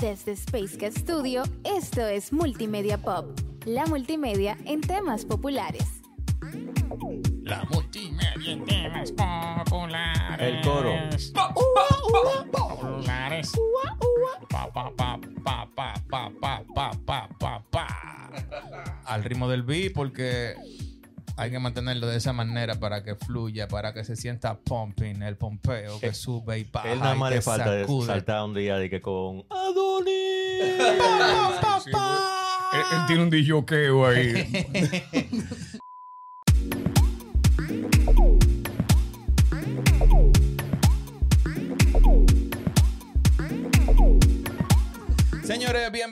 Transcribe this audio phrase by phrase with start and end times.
[0.00, 5.84] Desde Space Cat Studio, esto es Multimedia Pop, la multimedia en temas populares.
[7.42, 10.38] La multimedia en temas populares.
[10.40, 10.94] El coro.
[12.50, 13.52] Populares.
[19.04, 20.54] Al ritmo del beat, porque
[21.40, 25.36] hay que mantenerlo de esa manera para que fluya, para que se sienta pumping, el
[25.36, 26.92] pompeo que Eh, sube y baja.
[26.92, 30.14] Él nada más le falta de saltar un día de que con Adonis.
[32.72, 34.46] Él, él tiene un disjoqueo ahí.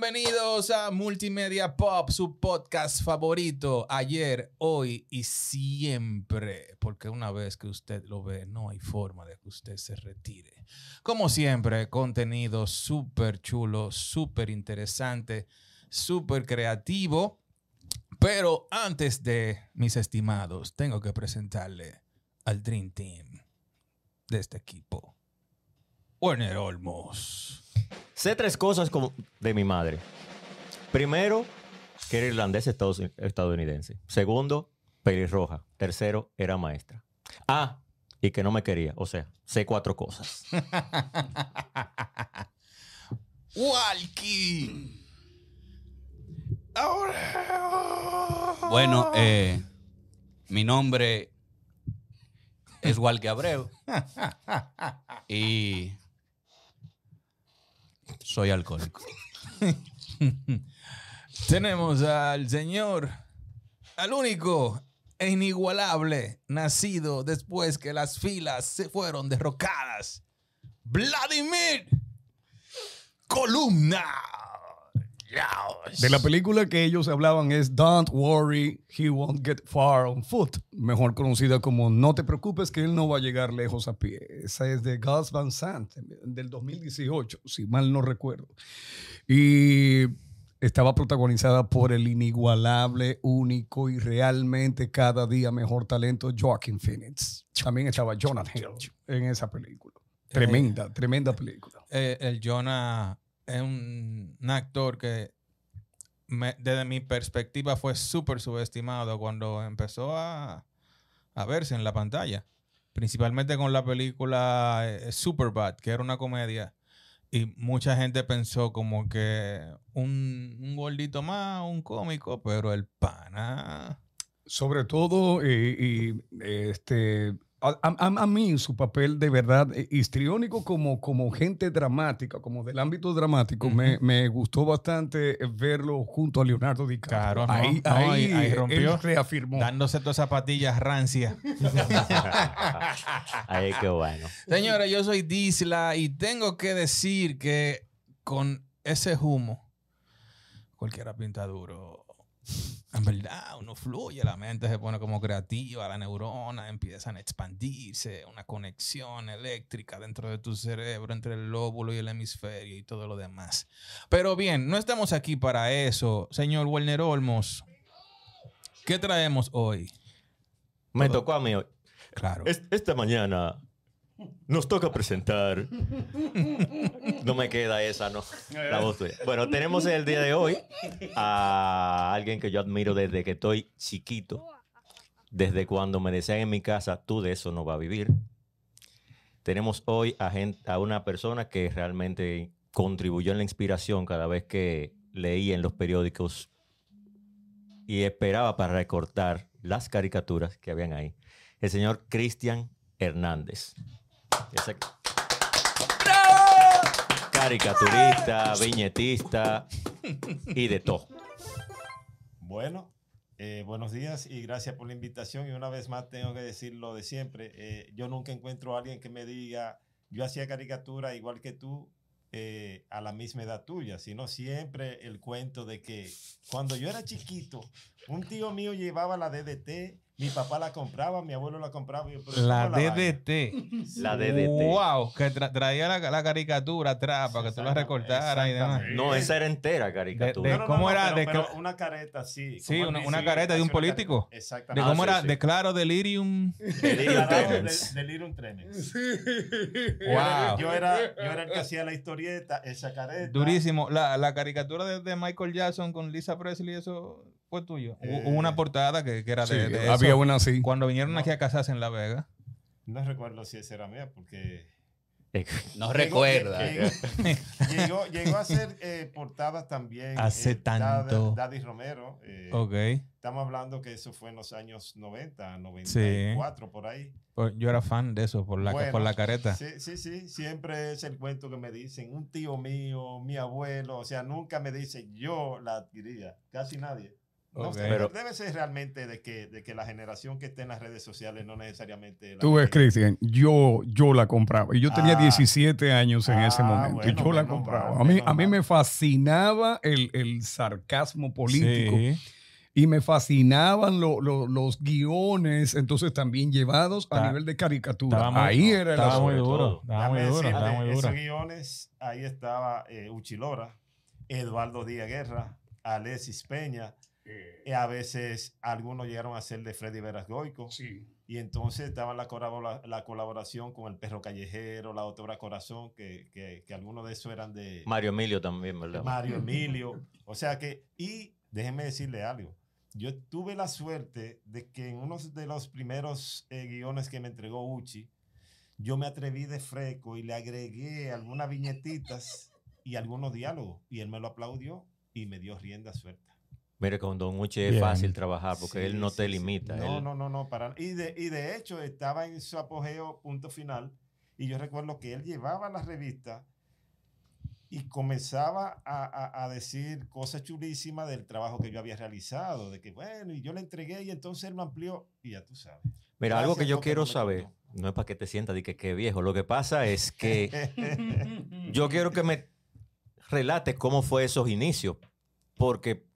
[0.00, 3.84] bienvenidos a Multimedia Pop, su podcast favorito.
[3.88, 6.76] Ayer, hoy y siempre.
[6.78, 10.64] Porque una vez que usted lo ve, no hay forma de que usted se retire.
[11.02, 15.48] Como siempre, contenido súper chulo, súper interesante,
[15.88, 17.40] súper creativo.
[18.20, 22.02] Pero antes de, mis estimados, tengo que presentarle
[22.44, 23.32] al Dream Team
[24.28, 25.17] de este equipo.
[26.20, 27.62] Warner Olmos.
[28.14, 29.98] Sé tres cosas como de mi madre.
[30.90, 31.46] Primero,
[32.10, 33.98] que era irlandés estadounidense.
[34.08, 34.70] Segundo,
[35.02, 35.64] pelirroja.
[35.76, 37.04] Tercero, era maestra.
[37.46, 37.80] Ah,
[38.20, 38.94] y que no me quería.
[38.96, 40.44] O sea, sé cuatro cosas.
[43.54, 45.04] Walkie.
[46.74, 48.56] Ahora.
[48.68, 49.62] Bueno, eh,
[50.48, 51.30] mi nombre
[52.82, 53.70] es Walke Abreu
[55.28, 55.92] y
[58.38, 59.04] soy alcohólico.
[61.48, 63.10] Tenemos al señor,
[63.96, 64.80] al único
[65.18, 70.22] e inigualable, nacido después que las filas se fueron derrocadas.
[70.84, 71.88] Vladimir
[73.26, 74.04] Columna.
[76.00, 80.58] De la película que ellos hablaban es Don't Worry, He Won't Get Far on Foot,
[80.72, 84.26] mejor conocida como No te preocupes que él no va a llegar lejos a pie.
[84.42, 88.48] Esa es de Gus Van Sant del 2018, si mal no recuerdo.
[89.26, 90.04] Y
[90.60, 97.46] estaba protagonizada por el inigualable, único y realmente cada día mejor talento Joaquin Phoenix.
[97.62, 99.94] También estaba Jonathan Hill en esa película.
[100.28, 101.84] Tremenda, tremenda película.
[101.90, 103.18] Eh, el Jonah
[103.48, 105.32] es un, actor que
[106.28, 110.64] desde mi perspectiva fue súper subestimado cuando empezó a,
[111.46, 112.44] verse en la pantalla.
[112.92, 116.74] Principalmente con la película eh, Superbad, que era una comedia.
[117.30, 119.60] Y mucha gente pensó como que
[119.92, 123.98] un, gordito más, un cómico, pero el pana...
[124.46, 130.64] Sobre todo, eh, y, este, a, a- a mí su papel de verdad eh, histriónico
[130.64, 136.44] como, como gente dramática, como del ámbito dramático, me, me gustó bastante verlo junto a
[136.44, 137.18] Leonardo DiCaprio.
[137.18, 138.94] Claro, no, ahí, no, ahí, ahí- ahí rompió.
[138.94, 139.58] Él reafirmó.
[139.58, 141.36] Dándose todas zapatillas rancias.
[143.48, 144.26] Ay, qué bueno.
[144.46, 147.86] Señores, yo soy Disla y tengo que decir que
[148.24, 149.70] con ese humo,
[150.76, 152.04] cualquiera pinta duro.
[152.94, 158.24] En verdad, uno fluye, la mente se pone como creativa, las neuronas empiezan a expandirse,
[158.24, 163.06] una conexión eléctrica dentro de tu cerebro entre el lóbulo y el hemisferio y todo
[163.06, 163.68] lo demás.
[164.08, 166.28] Pero bien, no estamos aquí para eso.
[166.30, 167.62] Señor Werner Olmos,
[168.86, 169.92] ¿qué traemos hoy?
[170.94, 171.66] Me tocó a mí hoy.
[172.14, 172.44] Claro.
[172.46, 173.60] Es- esta mañana
[174.46, 175.68] nos toca presentar.
[177.24, 178.24] No me queda esa, no.
[178.52, 179.14] La voz tuya.
[179.24, 180.56] Bueno, tenemos el día de hoy
[181.14, 184.46] a alguien que yo admiro desde que estoy chiquito.
[185.30, 188.08] Desde cuando me decían en mi casa, tú de eso no vas a vivir.
[189.42, 190.32] Tenemos hoy a,
[190.66, 195.72] a una persona que realmente contribuyó en la inspiración cada vez que leía en los
[195.72, 196.50] periódicos
[197.86, 201.14] y esperaba para recortar las caricaturas que habían ahí.
[201.60, 203.74] El señor Cristian Hernández.
[204.52, 204.76] Ese-
[207.32, 209.68] Caricaturista, viñetista
[210.46, 211.06] y de todo.
[212.40, 212.92] Bueno,
[213.38, 215.46] eh, buenos días y gracias por la invitación.
[215.48, 217.52] Y una vez más tengo que decir lo de siempre.
[217.54, 219.80] eh, yo nunca encuentro a alguien que me diga,
[220.10, 221.90] yo hacía caricatura igual que tú
[222.32, 226.12] eh, a la misma edad tuya, sino siempre el cuento de que
[226.50, 227.60] cuando yo era chiquito,
[228.08, 232.10] un tío mío llevaba la DDT Mi papá la compraba, mi abuelo la compraba.
[232.10, 232.68] y yo, pero La.
[232.68, 233.54] DDT.
[233.98, 234.48] La DDT.
[234.64, 238.82] Wow, que tra- traía la, la caricatura atrás para que tú la recortaras y demás.
[238.94, 240.58] No, esa era entera De- caricatura.
[240.58, 241.12] de- ¿Cómo era?
[241.14, 242.58] Pero, De una careta, sí.
[242.58, 244.22] Sí, una- careta de un político.
[244.22, 244.30] careta.
[244.32, 244.88] De Exactamente.
[244.90, 245.26] cómo Ah, sí, era, sí.
[245.28, 246.52] de claro, delirium.
[246.58, 247.94] Delirium Tremens.
[247.94, 248.92] de- Delirium Tremens.
[250.04, 250.58] Wow.
[250.58, 253.30] Yo era, yo era el que hacía la historieta, esa careta.
[253.30, 253.88] Durísimo.
[253.88, 257.96] La, la caricatura de, de Michael Jackson con Lisa Presley, eso fue tuyo.
[258.00, 260.18] Hubo- Eh, Hubo una portada que, que era Sí, de, de había eso.
[260.18, 260.60] una así.
[260.60, 261.20] Cuando vinieron No.
[261.20, 262.28] aquí a casarse en La Vega.
[262.86, 264.66] No recuerdo si esa era mía, porque.
[265.76, 266.58] No llegó- recuerda.
[266.66, 266.90] Llegó,
[267.70, 270.18] llegó, llegó a ser eh, portadas también.
[270.18, 271.34] Hace eh, tanto.
[271.36, 272.18] Daddy Romero.
[272.24, 272.72] eh, Ok.
[273.14, 277.12] Estamos hablando que eso fue en los años 90, 94, por ahí.
[277.34, 279.54] Pues yo era fan de eso por la, Bueno, por la careta.
[279.54, 280.28] Sí, sí, sí.
[280.28, 282.12] Siempre es el cuento que me dicen.
[282.14, 283.98] Un tío mío, mi abuelo.
[283.98, 286.36] O sea, nunca me dice yo la adquiría.
[286.50, 287.17] Casi nadie.
[287.54, 287.74] No Ok.
[287.74, 290.80] sé, Pero- debe ser realmente de que, de que la generación que esté en las
[290.80, 292.34] redes sociales no necesariamente.
[292.34, 292.70] la Tú ves.
[292.70, 294.76] Cristian, yo, yo la compraba.
[294.76, 295.20] Y yo tenía Ah.
[295.22, 297.00] 17 años en ese Ah, momento.
[297.08, 297.90] y bueno, yo la compraba.
[297.94, 301.96] mal, a mí, a mí me fascinaba el, el sarcasmo político.
[301.96, 302.16] Sí.
[302.74, 308.18] Y me fascinaban lo- lo- los guiones, entonces también llevados a Está- nivel de caricatura.
[308.18, 309.24] Estaba muy, Ahí era el estaba asunto.
[309.24, 309.80] muy duro.
[309.82, 310.48] Estaba muy duro.
[310.48, 310.98] Estaba muy duro.
[310.98, 313.74] Esos guiones, ahí estaba eh, Uchilora,
[314.28, 316.94] Eduardo Díaz Guerra, Alexis Peña.
[317.64, 320.70] Y a veces algunos llegaron a ser de Freddy Veras Goico.
[320.70, 321.06] Sí.
[321.26, 326.30] Y entonces estaba la, colabora- la colaboración con el Perro Callejero, la Autora Corazón, que,
[326.32, 329.02] que, que algunos de esos eran de Mario Emilio también, ¿verdad?
[329.04, 330.06] Mario Emilio.
[330.24, 332.56] O sea que, y déjenme decirle algo.
[332.94, 337.28] Yo tuve la suerte de que en uno de los primeros eh, guiones que me
[337.28, 338.08] entregó Uchi,
[338.78, 342.50] yo me atreví de freco y le agregué algunas viñetitas
[342.84, 343.82] y algunos diálogos.
[343.90, 346.27] Y él me lo aplaudió y me dio rienda suelta.
[346.80, 347.82] Mire, con Don Uche es Bien.
[347.82, 349.28] fácil trabajar porque Sí, él no sí, te sí.
[349.32, 349.76] limita.
[349.76, 350.48] No, él- no, no, no.
[350.48, 353.92] Para, y, de, y de hecho estaba en su apogeo, punto final.
[354.36, 356.44] Y yo recuerdo que él llevaba la revista
[357.70, 362.70] y comenzaba a, a- a decir cosas chulísimas del trabajo que yo había realizado.
[362.70, 365.08] De que, bueno, y yo le entregué y entonces él lo amplió.
[365.22, 365.82] Y ya tú sabes.
[366.20, 367.58] Mira, algo que yo quiero saber, contó.
[367.82, 370.50] no es para que te sientas de que qué viejo, lo que pasa es que
[371.72, 372.48] yo quiero que me
[373.30, 374.96] relates cómo fue esos inicios,
[375.56, 376.07] porque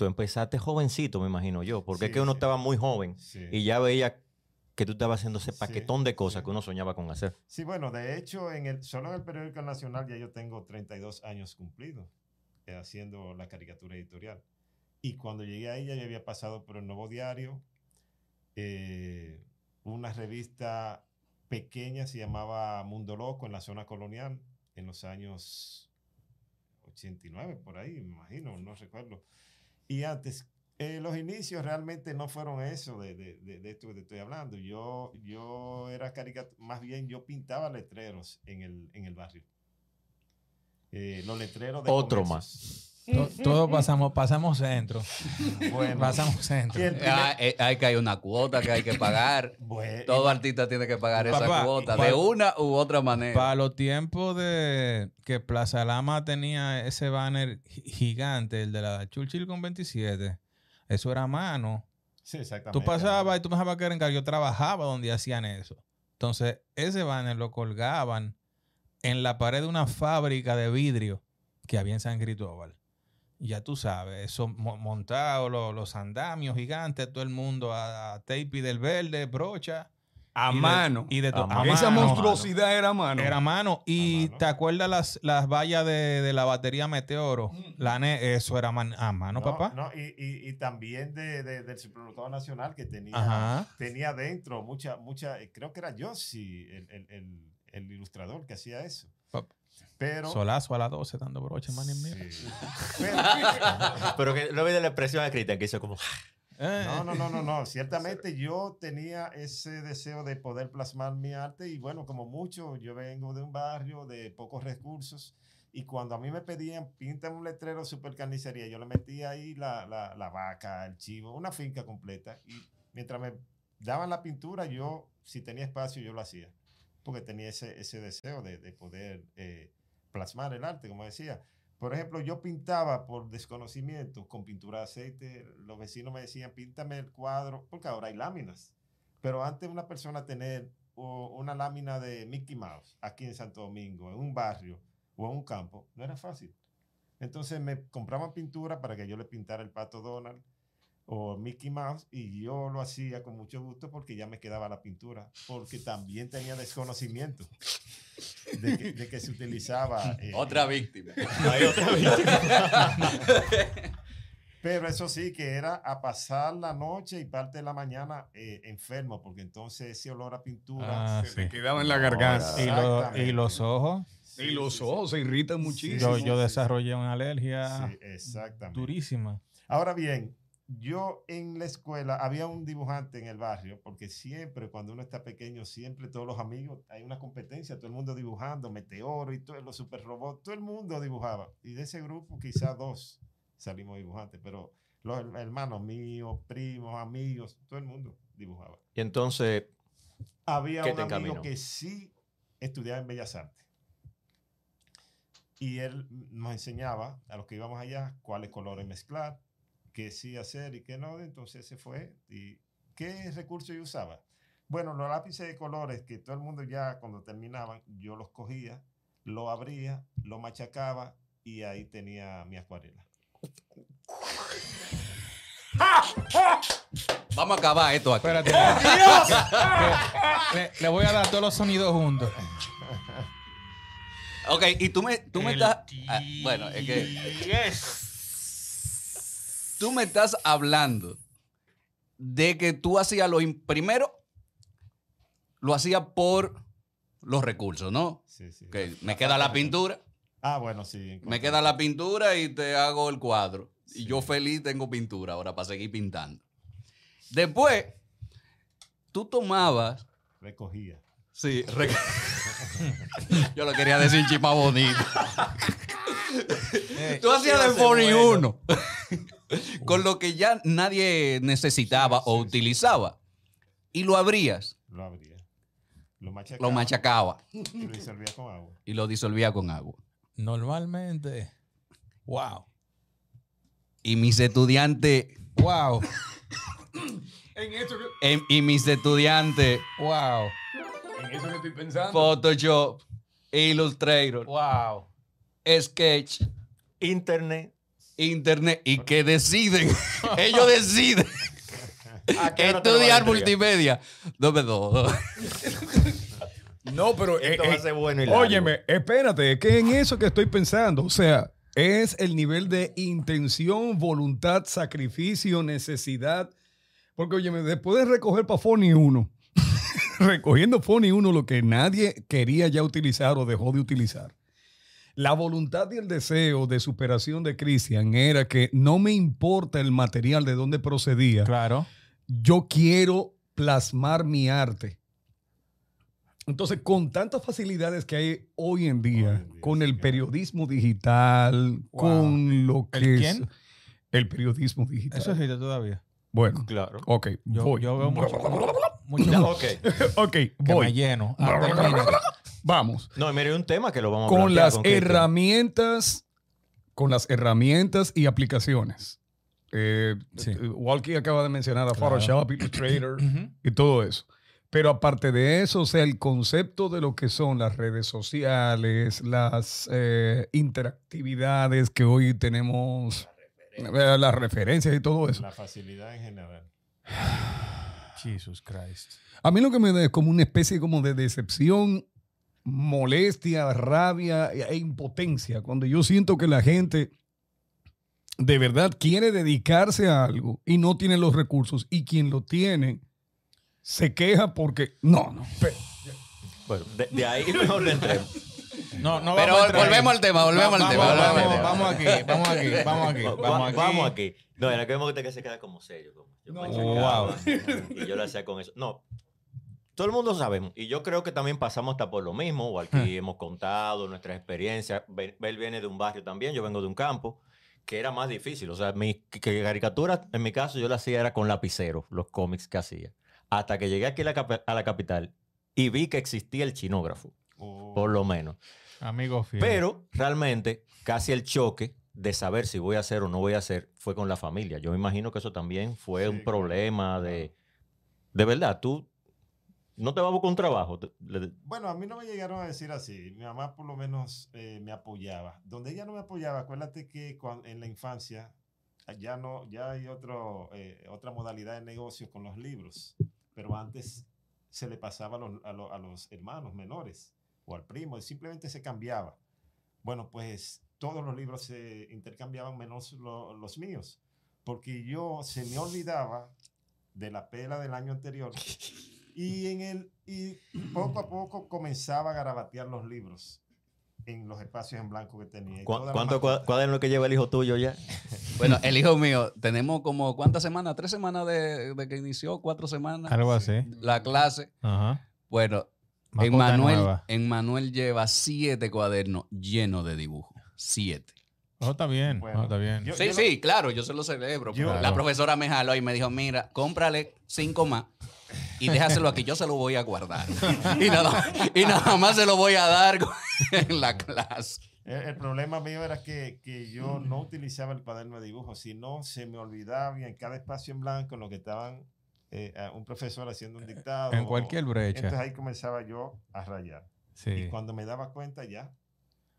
[0.00, 2.36] tú empezaste jovencito, me imagino yo, porque es Sí, que uno sí.
[2.36, 3.46] estaba muy joven Sí.
[3.52, 4.18] y ya veía
[4.74, 7.36] que tú estabas haciendo ese paquetón de cosas que uno soñaba con hacer.
[7.46, 11.22] Sí, bueno, de hecho, en el, solo en el periódico nacional ya yo tengo 32
[11.24, 12.06] años cumplidos
[12.66, 14.42] eh, haciendo la caricatura editorial.
[15.02, 17.60] Y cuando llegué ahí ya yo había pasado por el Nuevo Diario,
[18.56, 19.38] eh,
[19.84, 21.04] una revista
[21.48, 24.40] pequeña se llamaba Mundo Loco en la zona colonial
[24.76, 25.90] en los años
[26.86, 29.22] 89, por ahí, me imagino, no recuerdo.
[29.90, 30.46] Y antes,
[30.78, 34.18] eh, los inicios realmente no fueron eso de, de, de- de esto que te estoy
[34.20, 34.56] hablando.
[34.56, 39.42] Yo, yo era caricatura, más bien yo pintaba letreros en el, en el barrio.
[40.92, 42.92] Eh, los letreros de Otro comercios.
[42.94, 42.99] To-
[43.42, 45.02] Todos pasamos, pasamos centro.
[45.72, 46.80] Bueno, Pasamos centro.
[47.06, 49.54] Ah, eh, hay que hay una cuota que hay que pagar.
[49.60, 53.34] Bueno, Todo artista tiene que pagar esa cuota de una u otra manera.
[53.34, 59.08] Para los tiempos de que Plaza Lama tenía ese banner gi- gigante, el de la
[59.08, 60.38] Churchill con 27,
[60.88, 61.86] eso era a mano.
[62.22, 62.78] sí, exactamente.
[62.78, 65.76] Tú pasabas y tú pensabas que era en Yo trabajaba donde hacían eso.
[66.12, 68.36] Entonces, ese banner lo colgaban
[69.02, 71.22] en la pared de una fábrica de vidrio
[71.66, 72.74] que había en San Cristóbal.
[73.42, 78.18] Ya tú sabes, eso mo- montado, lo- los andamios gigantes, todo el mundo a, a
[78.20, 79.88] tape del verde, brocha.
[80.32, 81.06] A y de- mano.
[81.10, 81.72] y de A mano.
[81.72, 82.06] Esa mano.
[82.06, 83.20] monstruosidad era a mano.
[83.22, 83.82] Era a mano.
[83.86, 84.38] Y mano.
[84.38, 87.50] te acuerdas las, las vallas de, de la batería Meteoro.
[87.78, 89.72] La ne- eso era man- a mano, No, papá.
[89.74, 93.66] no, y, y- y también de, de- del supermercado nacional que tenía, Ajá.
[93.78, 98.52] tenía dentro mucha, mucha, eh, creo que era Yossi, el, el, el- el ilustrador que
[98.54, 99.08] hacía eso.
[99.98, 101.84] Pero, Solazo a las 12 dando broche, man.
[101.84, 102.48] sí.
[102.98, 103.16] Pero-
[104.16, 105.96] Pero que no ve la expresión a Cristian que hizo como...
[106.58, 107.66] Eh, no, no, no, no, no.
[107.66, 112.94] Ciertamente yo tenía ese deseo de poder plasmar mi arte y bueno, como mucho, yo
[112.94, 115.34] vengo de un barrio de pocos recursos
[115.72, 119.54] y cuando a mí me pedían pinta un letrero super carnicería, yo le metía ahí
[119.54, 122.54] la, la, la vaca, el chivo, una finca completa y
[122.92, 123.32] mientras me
[123.78, 126.48] daban la pintura, yo, si tenía espacio, yo lo hacía
[127.10, 129.72] porque tenía ese, ese deseo de, de poder eh,
[130.12, 131.42] plasmar el arte, como decía.
[131.80, 135.52] Por ejemplo, yo pintaba por desconocimiento con pintura de aceite.
[135.58, 138.72] Los vecinos me decían, píntame el cuadro, porque ahora hay láminas.
[139.20, 144.16] Pero antes una persona tener una lámina de Mickey Mouse aquí en Santo Domingo, en
[144.16, 144.80] un barrio
[145.16, 146.54] o en un campo, no era fácil.
[147.18, 150.40] Entonces me compraban pintura para que yo le pintara el pato Donald
[151.12, 154.80] o Mickey Mouse y yo lo hacía con mucho gusto porque ya me quedaba la
[154.80, 157.44] pintura, porque también tenía desconocimiento
[158.60, 160.16] de que, de que se utilizaba.
[160.20, 161.12] eh, Otra víctima.
[161.50, 162.96] Hay otra víctima.
[164.62, 168.60] Pero eso sí, que era a pasar la noche y parte de la mañana eh,
[168.64, 172.62] enfermo, porque entonces ese olor a pintura Ah, Se quedaba en la garganta.
[172.62, 174.06] Y, lo- y los ojos.
[174.22, 174.84] Sí, Y los sí, sí.
[174.84, 176.18] ojos se irritan muchísimo.
[176.18, 176.42] Yo, yo sí.
[176.42, 178.78] desarrollé una alergia Sí, exactamente.
[178.78, 179.40] durísima.
[179.66, 180.36] Ahora bien,
[180.78, 185.24] yo en la escuela había un dibujante en el barrio, porque siempre cuando uno está
[185.24, 189.64] pequeño, siempre todos los amigos, hay una competencia, todo el mundo dibujando, Meteoro y todos
[189.64, 191.52] los super robots, todo el mundo dibujaba.
[191.62, 193.20] Y de ese grupo quizás dos
[193.56, 194.72] salimos dibujantes, pero
[195.02, 198.78] los her- hermanos míos, primos, amigos, todo el mundo dibujaba.
[198.94, 199.64] Y entonces,
[200.46, 202.12] Había ¿Qué un amigo que sí
[202.60, 203.66] estudiaba en Bellas Artes.
[205.58, 209.38] Y él nos enseñaba a los que íbamos allá cuáles colores mezclar,
[209.92, 211.20] qué sí hacer y qué no.
[211.20, 212.14] Entonces se fue.
[212.28, 212.58] ¿Y
[212.94, 214.20] qué recursos yo usaba?
[214.68, 218.82] Bueno, los lápices de colores que todo el mundo ya cuando terminaban, yo los cogía,
[219.24, 223.04] lo abría, lo machacaba y ahí tenía mi acuarela.
[227.34, 228.26] Vamos a acabar esto aquí.
[228.26, 228.52] Espérate.
[230.54, 232.30] le, le voy a dar todos los sonidos juntos.
[234.48, 235.78] Ok, y tú me, tú me estás.
[236.08, 238.09] ah, bueno, es que.
[239.80, 241.16] Tú me estás hablando
[242.18, 243.40] de que tú hacías lo.
[243.40, 244.12] im- Primero,
[245.60, 246.62] lo hacías por
[247.22, 248.22] los recursos, ¿no?
[248.26, 248.66] Sí, sí.
[248.70, 249.98] Que me queda la pintura,
[250.42, 251.18] Ah, bueno, sí.
[251.24, 253.70] me queda la pintura y te hago el cuadro.
[253.94, 256.42] Y yo feliz tengo pintura ahora para seguir pintando.
[257.30, 257.86] Después,
[259.12, 260.06] tú tomabas.
[260.42, 261.00] Recogía.
[261.32, 261.88] Sí, re-
[263.56, 264.98] yo lo quería decir chipa bonito.
[267.20, 268.60] Tú hacías de 41
[269.84, 273.18] con lo que ya nadie necesitaba Sí, o sí, utilizaba.
[273.92, 275.36] Y lo abrías, Lo abría.
[276.20, 276.68] Lo machacaba.
[276.68, 278.70] lo machacaba Y lo disolvía con agua.
[278.84, 279.94] y lo disolvía con agua.
[280.36, 281.50] Normalmente.
[282.26, 282.66] Wow.
[284.02, 286.00] Y mis estudiantes, Wow.
[287.56, 287.86] En que,
[288.22, 290.48] em- y mis estudiantes, Wow.
[291.24, 292.12] en eso que estoy pensando.
[292.12, 293.02] Photoshop,
[293.52, 295.06] Illustrator, Wow.
[295.80, 296.42] Sketch,
[297.00, 297.72] internet.
[298.16, 299.88] Internet, y que deciden,
[300.36, 301.26] ellos deciden
[302.38, 304.00] ¿A qué hora te lo estudiar multimedia.
[304.38, 305.12] Dame dos.
[306.94, 307.38] No, pero.
[307.38, 308.42] Esto eh, va a eh, ser bueno y largo.
[308.42, 313.98] Óyeme, espérate, que en eso que estoy pensando, o sea, es el nivel de intención,
[313.98, 316.50] voluntad, sacrificio, necesidad.
[317.14, 319.30] Porque, óyeme, después de recoger para Fony 1,
[320.20, 324.34] recogiendo Fony 1 lo que nadie quería ya utilizar o dejó de utilizar,
[325.20, 329.92] la voluntad y el deseo de superación de Cristian era que no me importa el
[329.92, 331.84] material de dónde procedía, Claro.
[332.26, 334.98] yo quiero plasmar mi arte.
[336.46, 340.66] Entonces, con tantas facilidades que hay hoy en día, Hoy en día, con el periodismo
[340.66, 342.00] digital, Wow.
[342.00, 343.48] con lo que ¿El es quién?
[344.12, 345.20] el periodismo digital.
[345.20, 346.02] Eso existe todavía.
[346.32, 346.98] Bueno, Claro.
[347.06, 347.82] ok, Yo, voy.
[347.82, 348.38] yo veo mucho.
[349.04, 349.64] mucho ok.
[350.16, 350.92] ok, que me voy.
[350.94, 351.36] lleno.
[352.62, 353.10] Vamos.
[353.16, 356.24] No, mire, hay un tema que lo vamos a Con las con herramientas,
[356.94, 359.18] con las herramientas y aplicaciones.
[359.72, 360.50] Eh, Sí.
[360.50, 362.16] eh, Walkie acaba de mencionar a Claro.
[362.16, 363.16] Photoshop, Illustrator
[363.62, 364.26] y todo eso.
[364.68, 369.20] Pero aparte de eso, o sea, el concepto de lo que son las redes sociales,
[369.22, 373.28] las eh, interactividades que hoy tenemos,
[373.76, 375.42] eh, las referencias y todo eso.
[375.42, 376.62] La facilidad en general.
[378.22, 379.12] Jesus Christ.
[379.42, 382.06] A mí lo que me da es como una especie como de decepción,
[382.64, 385.62] molestia, rabia e impotencia.
[385.62, 387.12] Cuando yo siento que la gente
[388.38, 393.00] de verdad quiere dedicarse a algo y no tiene los recursos y quien lo tiene
[393.82, 395.46] se queja porque no, no.
[395.60, 395.74] pe-
[396.66, 398.46] Bueno, de, de ahí mejor le entremos.
[398.98, 401.04] No, no Pero vamos volvemos al tema, volvemos al tema,
[401.62, 403.76] Vamos, aquí, vamos aquí, vamos aquí, Va- vamos aquí.
[403.76, 404.34] Vamos aquí.
[404.56, 406.12] No, era que me gusta que se quede como serio.
[406.14, 406.60] Como yo No.
[406.62, 407.36] machacaba,
[407.94, 408.72] Y yo lo hacía con eso.
[408.76, 409.02] No.
[410.00, 410.72] Todo el mundo sabemos.
[410.74, 412.68] Y yo creo que también pasamos hasta por lo mismo.
[412.70, 415.02] O aquí hemos contado nuestras experiencias.
[415.08, 416.54] Be- Él viene de un barrio también.
[416.54, 417.40] Yo vengo de un campo.
[417.84, 418.70] Que era más difícil.
[418.70, 422.06] O sea, mi que- que caricaturas, en mi caso, yo la hacía era con lapicero.
[422.10, 423.12] Los cómics que hacía.
[423.50, 425.34] Hasta que llegué aquí a la, a la capital.
[425.74, 427.32] Y vi que existía el chinógrafo.
[427.58, 428.56] O- Por lo menos.
[429.00, 429.60] Amigo fiel.
[429.60, 433.58] Pero realmente, casi el choque de saber si voy a hacer o no voy a
[433.58, 434.78] hacer fue con la familia.
[434.78, 437.22] Yo me imagino que eso también fue Sí, un problema claro.
[437.22, 437.54] de...
[438.32, 439.08] De verdad, tú
[440.00, 440.98] no te vas a buscar un trabajo.
[441.64, 443.32] Bueno, a mí no me llegaron a decir así.
[443.36, 445.60] Mi mamá por lo menos eh, me apoyaba.
[445.64, 448.52] Donde ella no me apoyaba, acuérdate que en la infancia
[449.18, 453.16] ya no, ya hay otro, eh, otra modalidad de negocio con los libros,
[453.54, 454.24] pero antes
[454.70, 457.34] se le pasaba a los, a lo- a los hermanos menores
[457.66, 459.36] o al primo, y simplemente se cambiaba.
[460.02, 464.20] Bueno, pues todos los libros se intercambiaban menos lo- los míos,
[464.64, 466.48] porque yo se me olvidaba
[467.14, 468.52] de la pela del año anterior
[469.44, 470.58] y en el y
[470.92, 473.60] poco a poco comenzaba a garabatear los libros
[474.26, 475.80] en los espacios en blanco que tenía.
[475.82, 476.60] y ¿Cu- todas las ¿Cuánto mascotas.
[476.62, 477.94] cua- cuaderno que lleva el hijo tuyo ya?
[478.58, 480.94] Bueno, el hijo mío, tenemos como, ¿cuántas semanas?
[480.94, 482.60] ¿Tres semanas de, de que inició?
[482.60, 483.32] ¿Cuatro semanas?
[483.32, 483.72] Algo así.
[484.00, 484.70] La clase.
[484.82, 485.26] Ajá.
[485.48, 485.86] Bueno,
[486.38, 490.54] en Manuel, en Manuel lleva siete cuadernos llenos de dibujos.
[490.76, 491.32] Siete.
[491.78, 492.38] Oh, está bien.
[492.40, 493.02] Bueno, oh, está bien.
[493.06, 494.74] yo- Sí, sí, claro, yo se lo celebro.
[494.74, 495.14] Yo- la Claro.
[495.14, 498.04] profesora me jaló y me dijo, mira, cómprale cinco más
[498.80, 500.46] y déjaselo aquí, yo se lo voy a guardar.
[501.00, 503.18] y, nada, y nada más se lo voy a dar
[503.72, 504.80] en la clase.
[505.04, 509.22] El, el problema mío era que, que yo no utilizaba el cuaderno de dibujo, sino
[509.22, 512.04] se me olvidaba y en cada espacio en blanco en lo que estaban
[512.50, 514.32] eh, a- un profesor haciendo un dictado.
[514.32, 515.18] en cualquier brecha.
[515.20, 517.04] Entonces ahí comenzaba yo a rayar.
[517.34, 517.50] sí.
[517.50, 518.90] Y cuando me daba cuenta ya,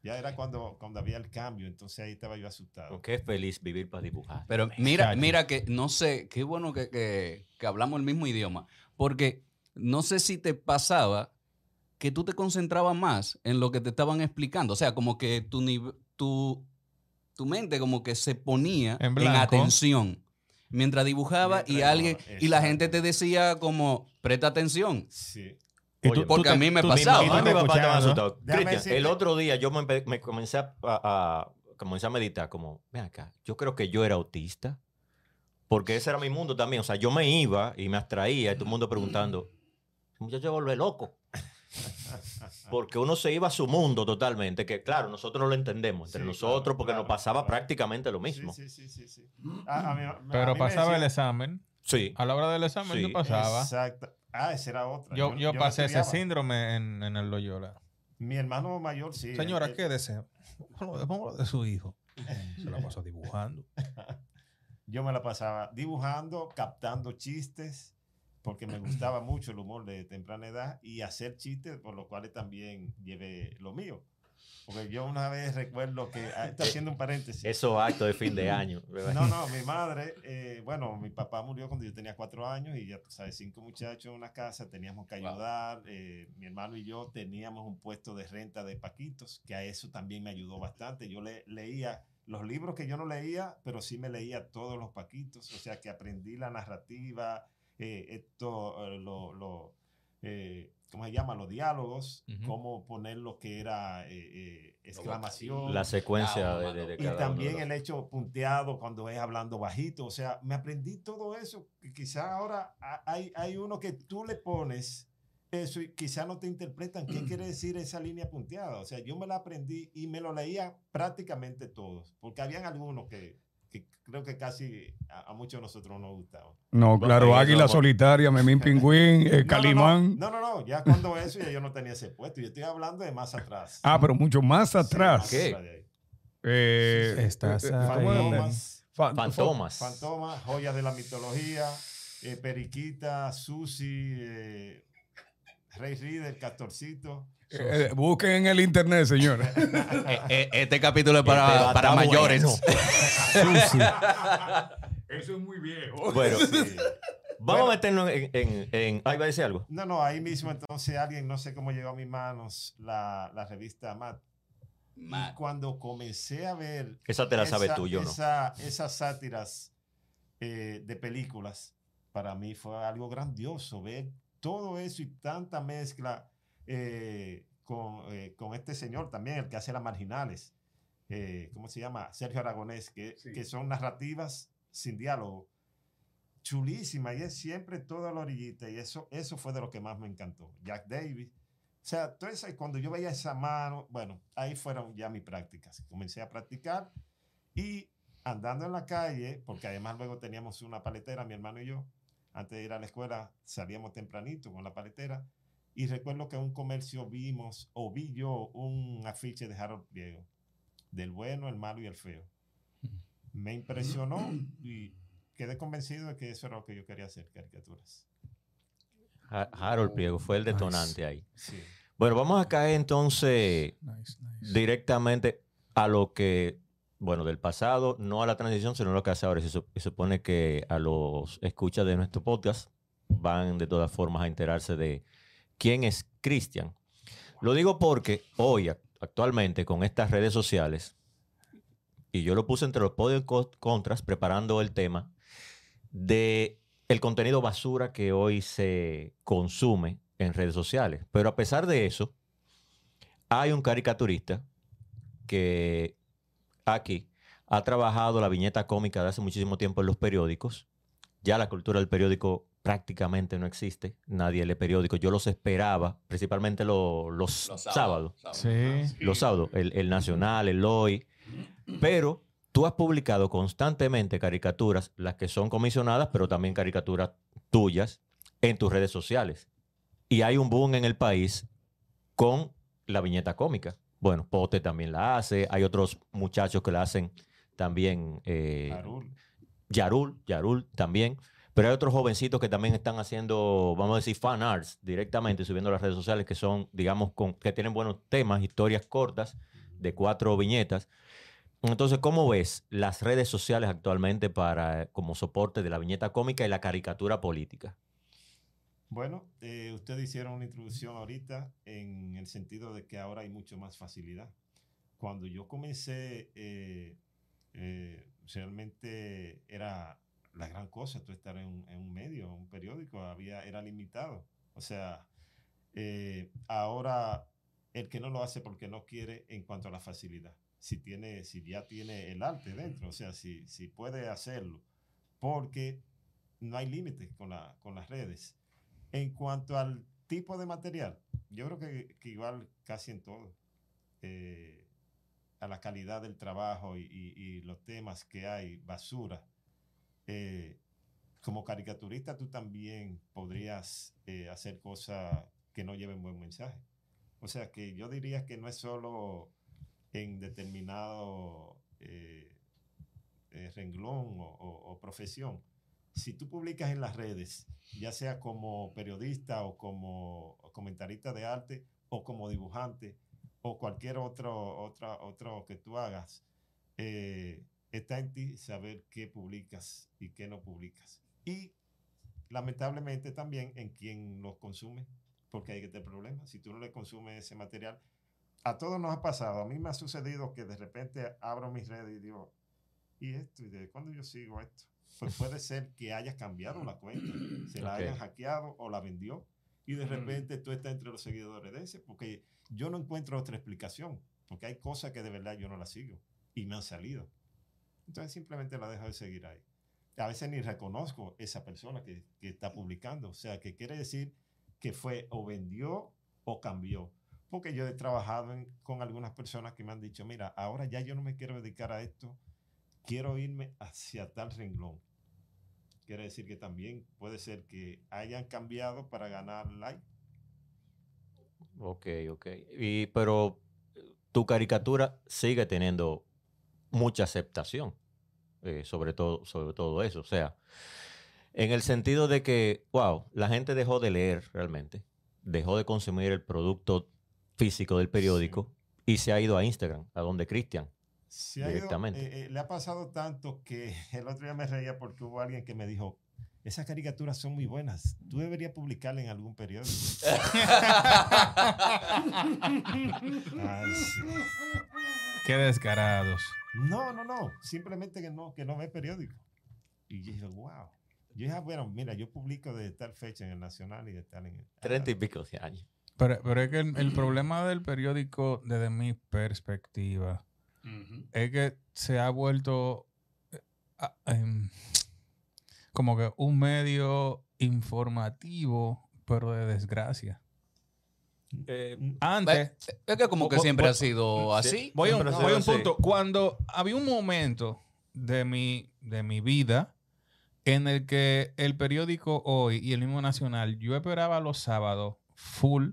[0.04, 3.02] ya era cuando, cuando había el cambio, entonces ahí estaba yo asustado.
[3.02, 4.46] Qué feliz vivir para dibujar.
[4.48, 8.66] Pero mira, mira que no sé, qué bueno que, que- que hablamos el mismo idioma,
[8.96, 9.44] porque
[9.76, 11.32] no sé si te pasaba
[11.98, 15.42] que tú te concentrabas más en lo que te estaban explicando, o sea, como que
[15.42, 15.62] tu,
[16.16, 16.66] tu,
[17.36, 20.24] tu mente como que se ponía En atención
[20.70, 25.06] mientras dibujaba y alguien y la gente te decía como presta atención.
[25.10, 25.58] Sí.
[26.28, 27.22] Porque a mí me pasaba.
[27.22, 28.00] Mi mi papá
[28.46, 33.06] Cristian, el otro día yo me, comencé a, a- a- comencé a meditar como, ven
[33.06, 34.80] acá, yo creo que yo era autista.
[35.68, 36.82] Porque ese era mi mundo también.
[36.82, 39.50] O sea, yo me iba y me abstraía y todo el mundo preguntando,
[40.14, 41.18] "Ese muchacho se vuelve loco.
[42.70, 46.22] Porque uno se iba a su mundo totalmente, que claro, nosotros no lo entendemos entre
[46.24, 47.48] Sí, nosotros claro, porque nos pasaba claro.
[47.48, 48.54] prácticamente lo mismo.
[48.54, 49.30] Sí, sí, sí, sí, sí.
[49.68, 51.62] A- a mí- a Pero pasaba el examen.
[51.84, 52.14] Sí.
[52.18, 53.02] A la hora del examen Sí.
[53.04, 53.62] yo pasaba.
[53.62, 54.14] Exacto.
[54.34, 55.16] Ah, esa era otra.
[55.16, 57.76] Yo, yo pasé ese síndrome en, en el Loyola.
[58.18, 59.36] Mi hermano mayor, sí.
[59.36, 60.24] Señora, él- él- quédese.
[60.78, 61.96] Póngalo de su hijo.
[62.62, 63.64] Se la pasó dibujando.
[64.86, 67.96] Yo me la pasaba dibujando, captando chistes,
[68.42, 72.30] porque me gustaba mucho el humor de temprana edad y hacer chistes, por lo cual
[72.32, 74.04] también llevé lo mío.
[74.66, 77.44] Porque yo una vez recuerdo que, ah, está haciendo un paréntesis.
[77.44, 78.82] Esos actos de fin de año.
[78.90, 79.14] ¿verdad?
[79.14, 82.88] No, no, mi madre, eh, bueno, mi papá murió cuando yo tenía cuatro años y
[82.88, 85.30] ya tú sabes, cinco muchachos en una casa, teníamos que Wow.
[85.30, 85.84] ayudar.
[85.88, 89.90] eh, mi hermano y yo teníamos un puesto de renta de paquitos, que a eso
[89.90, 91.10] también me ayudó bastante.
[91.10, 94.92] Yo le, leía los libros que yo no leía, pero sí me leía todos los
[94.92, 97.46] paquitos, o sea que aprendí la narrativa,
[97.80, 99.74] eh, esto, eh, lo, lo,
[100.22, 101.36] eh, ¿cómo se llama?
[101.36, 102.46] Los diálogos, Ujú.
[102.46, 105.74] cómo poner lo que era eh, eh, exclamación.
[105.74, 109.10] La secuencia de, de- de Y cada uno de también los- el hecho punteado cuando
[109.10, 110.06] es hablando bajito.
[110.06, 111.68] O sea, me aprendí todo eso.
[111.80, 115.08] que Quizá ahora ha- hay, hay uno que tú le pones
[115.50, 118.80] eso y quizá no te interpretan qué quiere decir esa línea punteada.
[118.80, 122.14] O sea, yo me la aprendí y me lo leía prácticamente todos.
[122.20, 123.41] Porque habían algunos que,
[123.72, 126.54] que creo que casi a, a muchos de nosotros no nos gustaban.
[126.72, 130.20] No, claro, Águila Solitaria, Memín Pingüín, eh, No, no, Calimán.
[130.20, 132.42] No, no, no, Ya cuando eso ya yo no tenía ese puesto.
[132.42, 133.80] Yo estoy hablando de más atrás.
[133.84, 135.20] Ah, pero mucho más Sí, atrás.
[135.22, 135.48] más ¿Qué?
[135.48, 135.86] atrás de ahí.
[136.44, 137.70] Eh, Estás eh.
[137.72, 138.86] Fantomas.
[138.94, 139.78] Fa- Fantomas.
[139.78, 141.66] Fantoma, joyas de la mitología,
[142.24, 144.86] eh, Periquita, Susi, eh,
[145.78, 147.28] Rey Reader, Castorcito.
[147.52, 149.48] Eh, eh, busquen en el internet, señores.
[149.58, 152.44] Eh, eh, este capítulo es Este para, para estar mayores.
[152.44, 152.58] bueno.
[155.10, 156.12] Eso es muy viejo.
[156.14, 156.46] Bueno, Sí.
[156.48, 156.78] vamos
[157.40, 157.66] Bueno.
[157.66, 159.66] a meternos en, en, en- Ay, va a decir algo.
[159.70, 163.46] No, no, ahí mismo entonces alguien, no sé cómo llegó a mis manos la, la
[163.46, 164.22] revista Matt.
[164.96, 168.10] Y Ma- cuando comencé a ver Esa te la sabes esa- tú, yo no.
[168.10, 169.74] esa- esas sátiras
[170.40, 171.74] eh, de películas,
[172.12, 174.10] para mí fue algo grandioso ver
[174.40, 176.28] todo eso y tanta mezcla
[176.68, 180.54] eh, con, eh, con este señor también, el que hace las marginales.
[181.14, 182.14] eh, ¿Cómo se llama?
[182.14, 183.34] Sergio Aragonés, que, Sí.
[183.34, 185.50] que son narrativas sin diálogo.
[186.44, 190.00] Chulísima, y es siempre toda la orillita, y eso, eso fue de lo que más
[190.00, 190.52] me encantó.
[190.64, 191.30] Jack Davis.
[191.30, 195.84] O sea, entonces cuando yo veía esa mano, bueno, ahí fueron ya mis prácticas.
[195.90, 196.92] Comencé a practicar
[197.54, 197.90] y
[198.24, 201.86] andando en la calle, porque además luego teníamos una paletera, mi hermano y yo,
[202.34, 205.26] antes de ir a la escuela salíamos tempranito con la paletera
[205.76, 210.26] y recuerdo que en un comercio vimos o vi yo un afiche de Harold Pliego,
[210.92, 212.24] del bueno, el malo y el feo.
[213.34, 214.20] Me impresionó
[214.62, 214.94] y
[215.36, 218.06] quedé convencido de que eso era lo que yo quería hacer, caricaturas.
[219.30, 221.26] Ha- Harold Pliego fue el detonante ahí.
[221.36, 221.58] Sí.
[221.98, 224.54] Bueno, vamos a caer entonces Nice, nice.
[224.54, 225.42] directamente
[225.76, 226.60] a lo que
[227.00, 229.42] bueno, del pasado, no a la transición, sino lo que hace ahora.
[229.42, 232.70] Se supone que a los escuchas de nuestro podcast
[233.08, 235.04] van de todas formas a enterarse de
[235.62, 236.74] quién es Cristian.
[237.40, 240.96] Lo digo porque hoy, ac- actualmente, con estas redes sociales,
[242.12, 245.12] y yo lo puse entre los podios y co- contras preparando el tema
[245.92, 251.06] de el contenido basura que hoy se consume en redes sociales.
[251.12, 252.12] Pero a pesar de eso,
[253.30, 254.44] hay un caricaturista
[255.28, 255.96] que
[256.66, 257.08] aquí
[257.46, 260.68] ha trabajado la viñeta cómica de hace muchísimo tiempo en los periódicos.
[261.22, 263.96] Ya la cultura del periódico prácticamente no existe.
[264.08, 265.00] Nadie lee periódicos.
[265.00, 268.14] Yo los esperaba, principalmente lo- los, Los sábados.
[268.34, 268.50] Sí.
[269.00, 271.06] Los sábados, el, el Nacional, el Hoy.
[271.80, 277.12] Pero tú has publicado constantemente caricaturas, las que son comisionadas, pero también caricaturas
[277.50, 278.02] tuyas
[278.42, 279.48] en tus redes sociales.
[280.10, 281.48] Y hay un boom en el país
[282.16, 282.52] con
[282.86, 283.78] la viñeta cómica.
[284.00, 287.12] Bueno, Pote también la hace, hay otros muchachos que la hacen
[287.56, 288.20] también.
[288.26, 289.10] eh, Arul.
[289.70, 291.18] Yarul, Yarul también.
[291.54, 295.70] Pero hay otros jovencitos que también están haciendo, vamos a decir, fan arts directamente, subiendo
[295.70, 299.38] las redes sociales que son, digamos, con, que tienen buenos temas, historias cortas
[299.80, 300.88] de cuatro viñetas.
[301.62, 306.50] Entonces, ¿cómo ves las redes sociales actualmente para como soporte de la viñeta cómica y
[306.50, 307.76] la caricatura política?
[308.90, 313.58] Bueno, eh, ustedes hicieron una introducción ahorita en el sentido de que ahora hay mucho
[313.58, 314.30] más facilidad.
[314.98, 316.98] Cuando yo comencé, eh,
[317.54, 319.98] eh, realmente era
[320.34, 324.26] la gran cosa, tú estar en en un medio, un periódico, había, era limitado.
[324.54, 325.06] O sea,
[325.74, 327.28] eh, ahora
[327.74, 330.36] el que no lo hace porque no quiere en cuanto a la facilidad.
[330.60, 334.64] Si, tiene, si ya tiene el arte dentro, o sea, si, si puede hacerlo,
[335.20, 335.82] porque
[336.42, 338.38] no hay límites con, la, con las redes.
[338.92, 343.36] En cuanto al tipo de material, yo creo que, que igual casi en todo.
[344.02, 344.58] eh,
[345.40, 346.84] a la calidad del trabajo y-
[347.16, 349.24] y los temas que hay, basura.
[350.08, 350.60] Eh,
[351.22, 356.60] como caricaturista tú también podrías eh, hacer cosas que no lleven buen mensaje.
[357.20, 359.32] O sea que yo diría que no es solo
[359.94, 362.32] en determinado eh,
[363.32, 365.42] eh, renglón o, o- o profesión.
[365.94, 367.48] Si tú publicas en las redes,
[367.80, 372.96] ya sea como periodista o como comentarista de arte o como dibujante
[373.42, 376.24] o cualquier otro, otra, otro que tú hagas,
[376.78, 381.02] eh, está en ti saber qué publicas y qué no publicas.
[381.26, 381.54] Y
[382.30, 384.88] lamentablemente también en quien los consume,
[385.30, 386.30] porque hay que tener problemas.
[386.30, 387.80] Si tú no le consumes ese material,
[388.44, 389.42] a todos nos ha pasado.
[389.42, 392.34] A mí me ha sucedido que de repente abro mis redes y digo,
[393.00, 393.44] ¿y esto?
[393.44, 394.66] ¿Y de cuándo yo sigo esto?
[395.00, 397.08] Pues puede ser que hayas cambiado la cuenta,
[397.48, 397.80] se la Ok.
[397.82, 399.26] hayan hackeado o la vendió
[399.66, 403.38] y de repente tú estás entre los seguidores de ese, porque yo no encuentro otra
[403.38, 405.98] explicación, porque hay cosas que de verdad yo no las sigo
[406.36, 407.10] y me han salido.
[407.92, 409.44] Entonces simplemente la dejo de seguir ahí.
[409.98, 414.16] A veces ni reconozco esa persona que, que está publicando, o sea, que quiere decir
[414.62, 415.92] que fue o vendió
[416.24, 416.90] o cambió.
[417.30, 420.96] Porque yo he trabajado con algunas personas que me han dicho, mira, ahora ya yo
[420.96, 422.18] no me quiero dedicar a esto,
[422.86, 424.80] quiero irme hacia tal renglón.
[425.86, 429.84] Quiere decir que también puede ser que hayan cambiado para ganar like.
[431.60, 432.28] Ok, ok.
[432.58, 433.42] Y, pero
[433.76, 436.06] eh, tu caricatura sigue teniendo
[436.72, 437.76] mucha aceptación,
[438.44, 440.00] eh, sobre, todo, sobre todo eso.
[440.02, 440.36] O sea,
[441.34, 444.84] en el sentido de que, wow, la gente dejó de leer realmente,
[445.24, 446.90] dejó de consumir el producto
[447.38, 448.52] físico del periódico
[448.86, 450.68] y se ha ido a Instagram, a donde Cristian.
[451.08, 452.00] Se ha ido, Directamente.
[452.02, 455.44] eh, eh, le ha pasado tanto que el otro día me reía porque hubo alguien
[455.46, 455.98] que me dijo,
[456.44, 459.72] esas caricaturas son muy buenas, tú deberías publicarlas en algún periódico.
[463.48, 464.02] Ay, sí.
[465.28, 466.22] Qué descarados.
[466.54, 469.16] No, no, no, simplemente que no, que no ve periódico.
[469.88, 470.70] Y yo dije, wow.
[471.14, 474.04] Yo dije, ah, bueno, mira, yo publico de tal fecha en el Nacional y de
[474.04, 474.48] tal en el...
[474.60, 475.66] Treinta y pico de años.
[475.98, 480.26] Pero, pero es que el, el problema del periódico, desde mi perspectiva,
[481.12, 482.88] es que se ha vuelto
[483.32, 483.40] eh,
[484.06, 484.50] em,
[485.74, 490.22] como que un medio informativo, pero de desgracia.
[491.48, 492.52] Eh, Antes,
[492.86, 494.72] Es que como que siempre ha sido así.
[494.76, 495.78] voy a un, voy punto.
[495.78, 497.64] Cuando había un momento
[497.94, 499.74] de mi, de mi vida
[500.46, 505.72] en el que el periódico Hoy y el mismo Nacional, yo esperaba los sábados full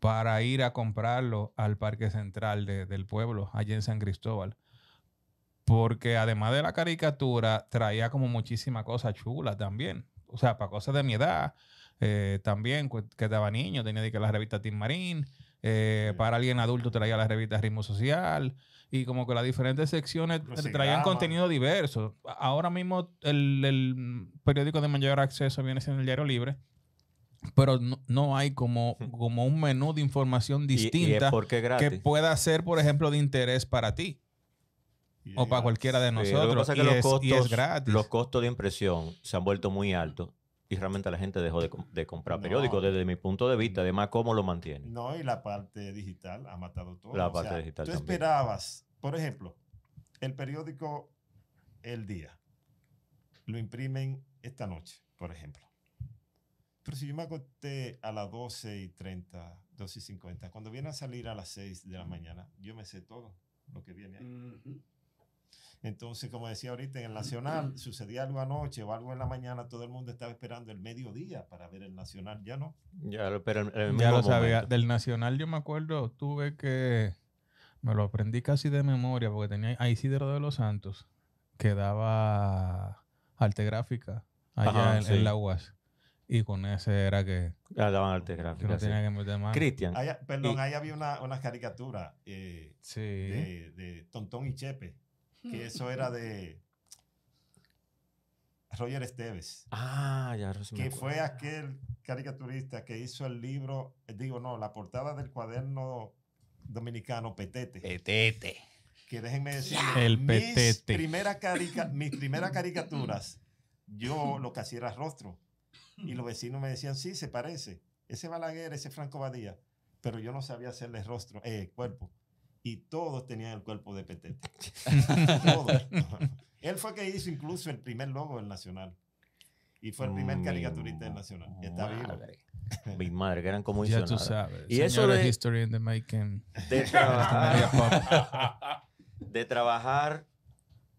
[0.00, 4.56] para ir a comprarlo al Parque Central de- del pueblo, allá en San Cristóbal.
[5.64, 10.06] Porque además de la caricatura, traía como muchísima cosa chula también.
[10.26, 11.54] O sea, para cosas de mi edad.
[12.04, 15.26] Eh, también, que estaba niño, tenía que la revista Tim Marín,
[15.66, 16.12] Eh.
[16.18, 18.54] Para alguien adulto traía la revista Ritmo Social.
[18.90, 22.14] Y como que las diferentes secciones Los traían contenido diverso.
[22.38, 26.56] Ahora mismo el, el periódico de mayor acceso viene siendo el Diario Libre.
[27.54, 31.30] Pero no, no hay como, como un menú de información Y- Y, distinta
[31.78, 34.20] que pueda ser, por ejemplo, de interés para ti
[35.34, 36.44] o para cualquiera de Sí, nosotros.
[36.44, 37.92] lo que pasa que y, los es, costos, y es gratis.
[37.92, 40.28] los costos de impresión se han vuelto muy altos
[40.74, 42.42] y realmente la gente dejó de, com- de comprar No.
[42.42, 43.80] periódicos desde mi punto de vista.
[43.80, 44.92] Además, ¿cómo lo mantienen?
[44.92, 47.16] No, y la parte digital ha matado todo.
[47.16, 48.10] La O parte sea, digital Tú también.
[48.12, 49.56] esperabas, por ejemplo,
[50.20, 51.10] el periódico
[51.82, 52.38] El Día.
[53.46, 55.62] Lo imprimen esta noche, por ejemplo.
[56.82, 60.90] Pero si yo me acosté a las 12 y 30, 12 y 50, cuando viene
[60.90, 63.34] a salir a las 6 de la mañana, yo me sé todo
[63.72, 64.82] lo que viene ahí.
[65.84, 69.68] Entonces, como decía ahorita, en el Nacional sucedía algo anoche o algo en la mañana,
[69.68, 72.42] todo el mundo estaba esperando el mediodía para ver el Nacional.
[72.44, 72.74] Ya no.
[73.02, 74.54] Ya, lo- pero en el Ya lo sabía.
[74.56, 74.66] momento.
[74.68, 77.12] Del Nacional yo me acuerdo, tuve que...
[77.82, 81.06] Me lo aprendí casi de memoria porque tenía a Isidro de los Santos
[81.58, 83.04] que daba
[83.36, 85.12] arte gráfica allá Ajá, en, sí.
[85.14, 85.74] en la UAS.
[86.26, 88.72] Y con ese era que, Ya daban arte que gráfico.
[88.72, 88.86] no sí.
[88.86, 89.54] tenía que meter más.
[89.54, 89.92] Cristian,
[90.26, 93.00] perdón, Y- ahí había una, una caricatura eh, Sí.
[93.02, 94.96] de, de Tontón y Chepe,
[95.50, 96.60] que eso era de
[98.78, 104.58] Roger Esteves, Ah, ya que fue aquel caricaturista que hizo el libro, eh, digo, no,
[104.58, 106.12] la portada del cuaderno
[106.64, 107.80] dominicano Petete.
[107.80, 108.56] Petete.
[109.06, 110.94] que déjenme decir, El mis, petete.
[110.94, 113.38] primera carica- mis primeras caricaturas,
[113.86, 115.38] yo lo que hacía era rostro.
[115.98, 117.80] Y los vecinos me decían, sí, se parece.
[118.08, 119.56] Ese Balaguer, ese Franco Badía.
[120.00, 122.10] Pero yo no sabía hacerle rostro, eh, cuerpo.
[122.66, 124.48] Y todos tenían el cuerpo de petete.
[125.54, 125.86] todos.
[126.62, 128.96] Él fue que hizo incluso el primer logo del Nacional.
[129.82, 131.50] Y fue el primer Mi caricaturista del Nacional.
[131.62, 132.18] Y está vivo.
[132.96, 134.64] Mi madre, que eran como Ya tú sabes.
[134.70, 136.42] Y eso de- History in the Making.
[136.70, 138.82] De trabajar,
[139.20, 140.26] de trabajar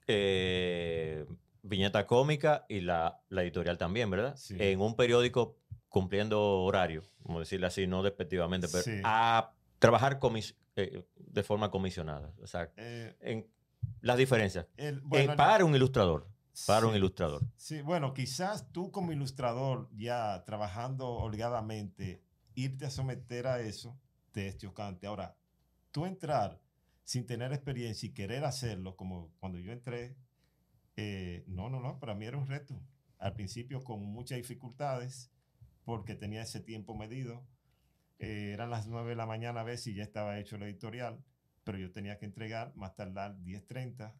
[0.05, 1.25] eh,
[1.63, 4.35] viñeta cómica y la, la editorial también, ¿verdad?
[4.37, 4.55] Sí.
[4.59, 5.57] En un periódico
[5.89, 9.01] cumpliendo horario, como decirlo así, no despectivamente, pero Sí.
[9.03, 12.33] a trabajar comis- eh, de forma comisionada.
[12.41, 13.47] O sea, Eh, en
[14.01, 14.67] las diferencias.
[14.77, 16.27] el- Eh, bueno, el- para un ilustrador.
[16.67, 16.97] Para un sí.
[16.99, 17.41] ilustrador.
[17.57, 22.21] Sí, bueno, quizás tú como ilustrador ya trabajando holgadamente,
[22.55, 23.97] irte a someter a eso
[24.31, 25.07] te es chocante.
[25.07, 25.35] Ahora,
[25.91, 26.59] tú entrar
[27.03, 30.15] sin tener experiencia y querer hacerlo, como cuando yo entré,
[30.95, 32.79] eh, no, no, no, para mí era un reto.
[33.19, 35.29] Al principio con muchas dificultades,
[35.83, 37.45] porque tenía ese tiempo medido.
[38.19, 41.23] Eh, eran las 9 de la mañana a veces y ya estaba hecho el editorial,
[41.63, 44.13] pero yo tenía que entregar más tardar 10.30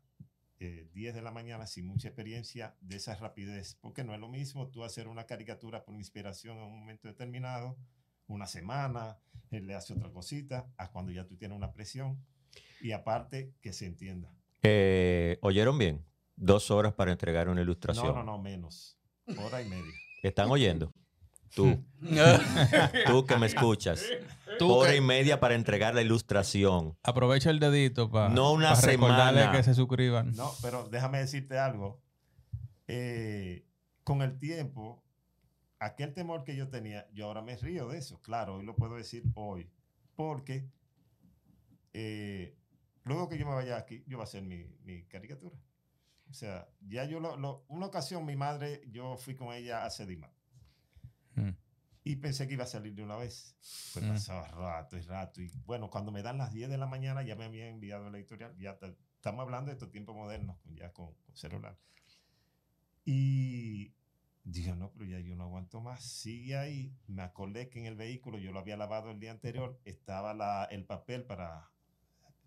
[0.60, 4.30] eh, 10 de la mañana sin mucha experiencia de esa rapidez, porque no es lo
[4.30, 7.78] mismo tú hacer una caricatura por inspiración en un momento determinado,
[8.28, 9.20] una semana,
[9.52, 12.26] él le hace otra cosita, a cuando ya tú tienes una presión
[12.80, 14.34] y aparte que se entienda.
[14.64, 16.06] Eh, ¿Oyeron bien?
[16.38, 18.08] Dos horas para entregar una ilustración.
[18.08, 18.98] No, no, no, menos,
[19.38, 19.92] hora y media.
[20.24, 20.94] ¿Están oyendo?
[21.54, 21.84] Tú,
[23.08, 24.04] tú que me escuchas.
[24.60, 26.98] Tú hora que- y media para entregar la ilustración.
[27.04, 29.52] Aprovecha el dedito para No una recordarle semana.
[29.58, 30.34] que se suscriban.
[30.36, 32.02] No, pero déjame decirte algo.
[32.88, 33.66] Eh,
[34.04, 35.04] con el tiempo,
[35.80, 38.22] aquel temor que yo tenía, yo ahora me río de eso.
[38.22, 39.70] Claro, hoy lo puedo decir hoy.
[40.16, 40.70] Porque
[41.94, 42.56] eh,
[43.04, 45.56] luego que yo me vaya aquí, yo voy a hacer mi, mi caricatura.
[46.30, 49.90] O sea, ya yo lo, lo- una ocasión mi madre, yo fui con ella a
[49.90, 50.32] Sedima.
[51.36, 51.50] Mm.
[52.08, 53.56] Y pensé que iba a salir de una vez.
[53.94, 54.10] Pues Mm.
[54.10, 55.42] pasaba rato y rato.
[55.42, 58.18] Y bueno, cuando me dan las 10 de la mañana, ya me habían enviado la
[58.18, 58.56] editorial.
[58.58, 61.78] Ya ta- estamos hablando de estos tiempos modernos, ya con, con celular.
[63.06, 63.94] Y
[64.44, 66.04] dije, no, pero ya yo no aguanto más.
[66.04, 66.96] Sigue ahí.
[67.08, 70.66] Me acordé que en el vehículo, yo lo había lavado el día anterior, estaba la,
[70.66, 71.70] el papel para,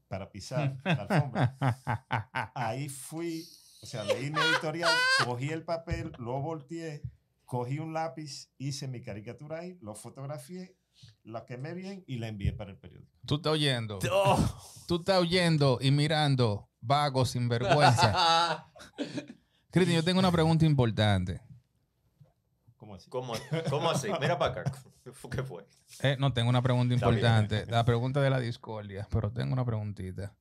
[0.09, 1.57] para pisar la alfombra.
[2.55, 3.45] Ahí fui,
[3.83, 4.91] o sea, leí mi editorial,
[5.25, 7.03] cogí el papel, lo volteé,
[7.49, 10.77] cogí un lápiz, hice mi caricatura ahí, lo fotografié,
[11.25, 13.11] la quemé bien y la envié para el periódico.
[13.27, 13.99] Tú estás oyendo.
[14.13, 18.71] Oh, Tú estás oyendo y mirando, vago, sin vergüenza.
[19.71, 21.41] Cristian, yo tengo una pregunta importante.
[22.77, 23.09] ¿Cómo así?
[23.09, 23.33] ¿Cómo,
[23.71, 24.09] cómo así?
[24.21, 24.73] Mira para acá.
[25.31, 25.67] ¿Qué fue?
[26.03, 27.01] Eh, no, tengo una pregunta bien.
[27.03, 27.65] importante.
[27.67, 30.37] La pregunta de la discordia, pero tengo una preguntita.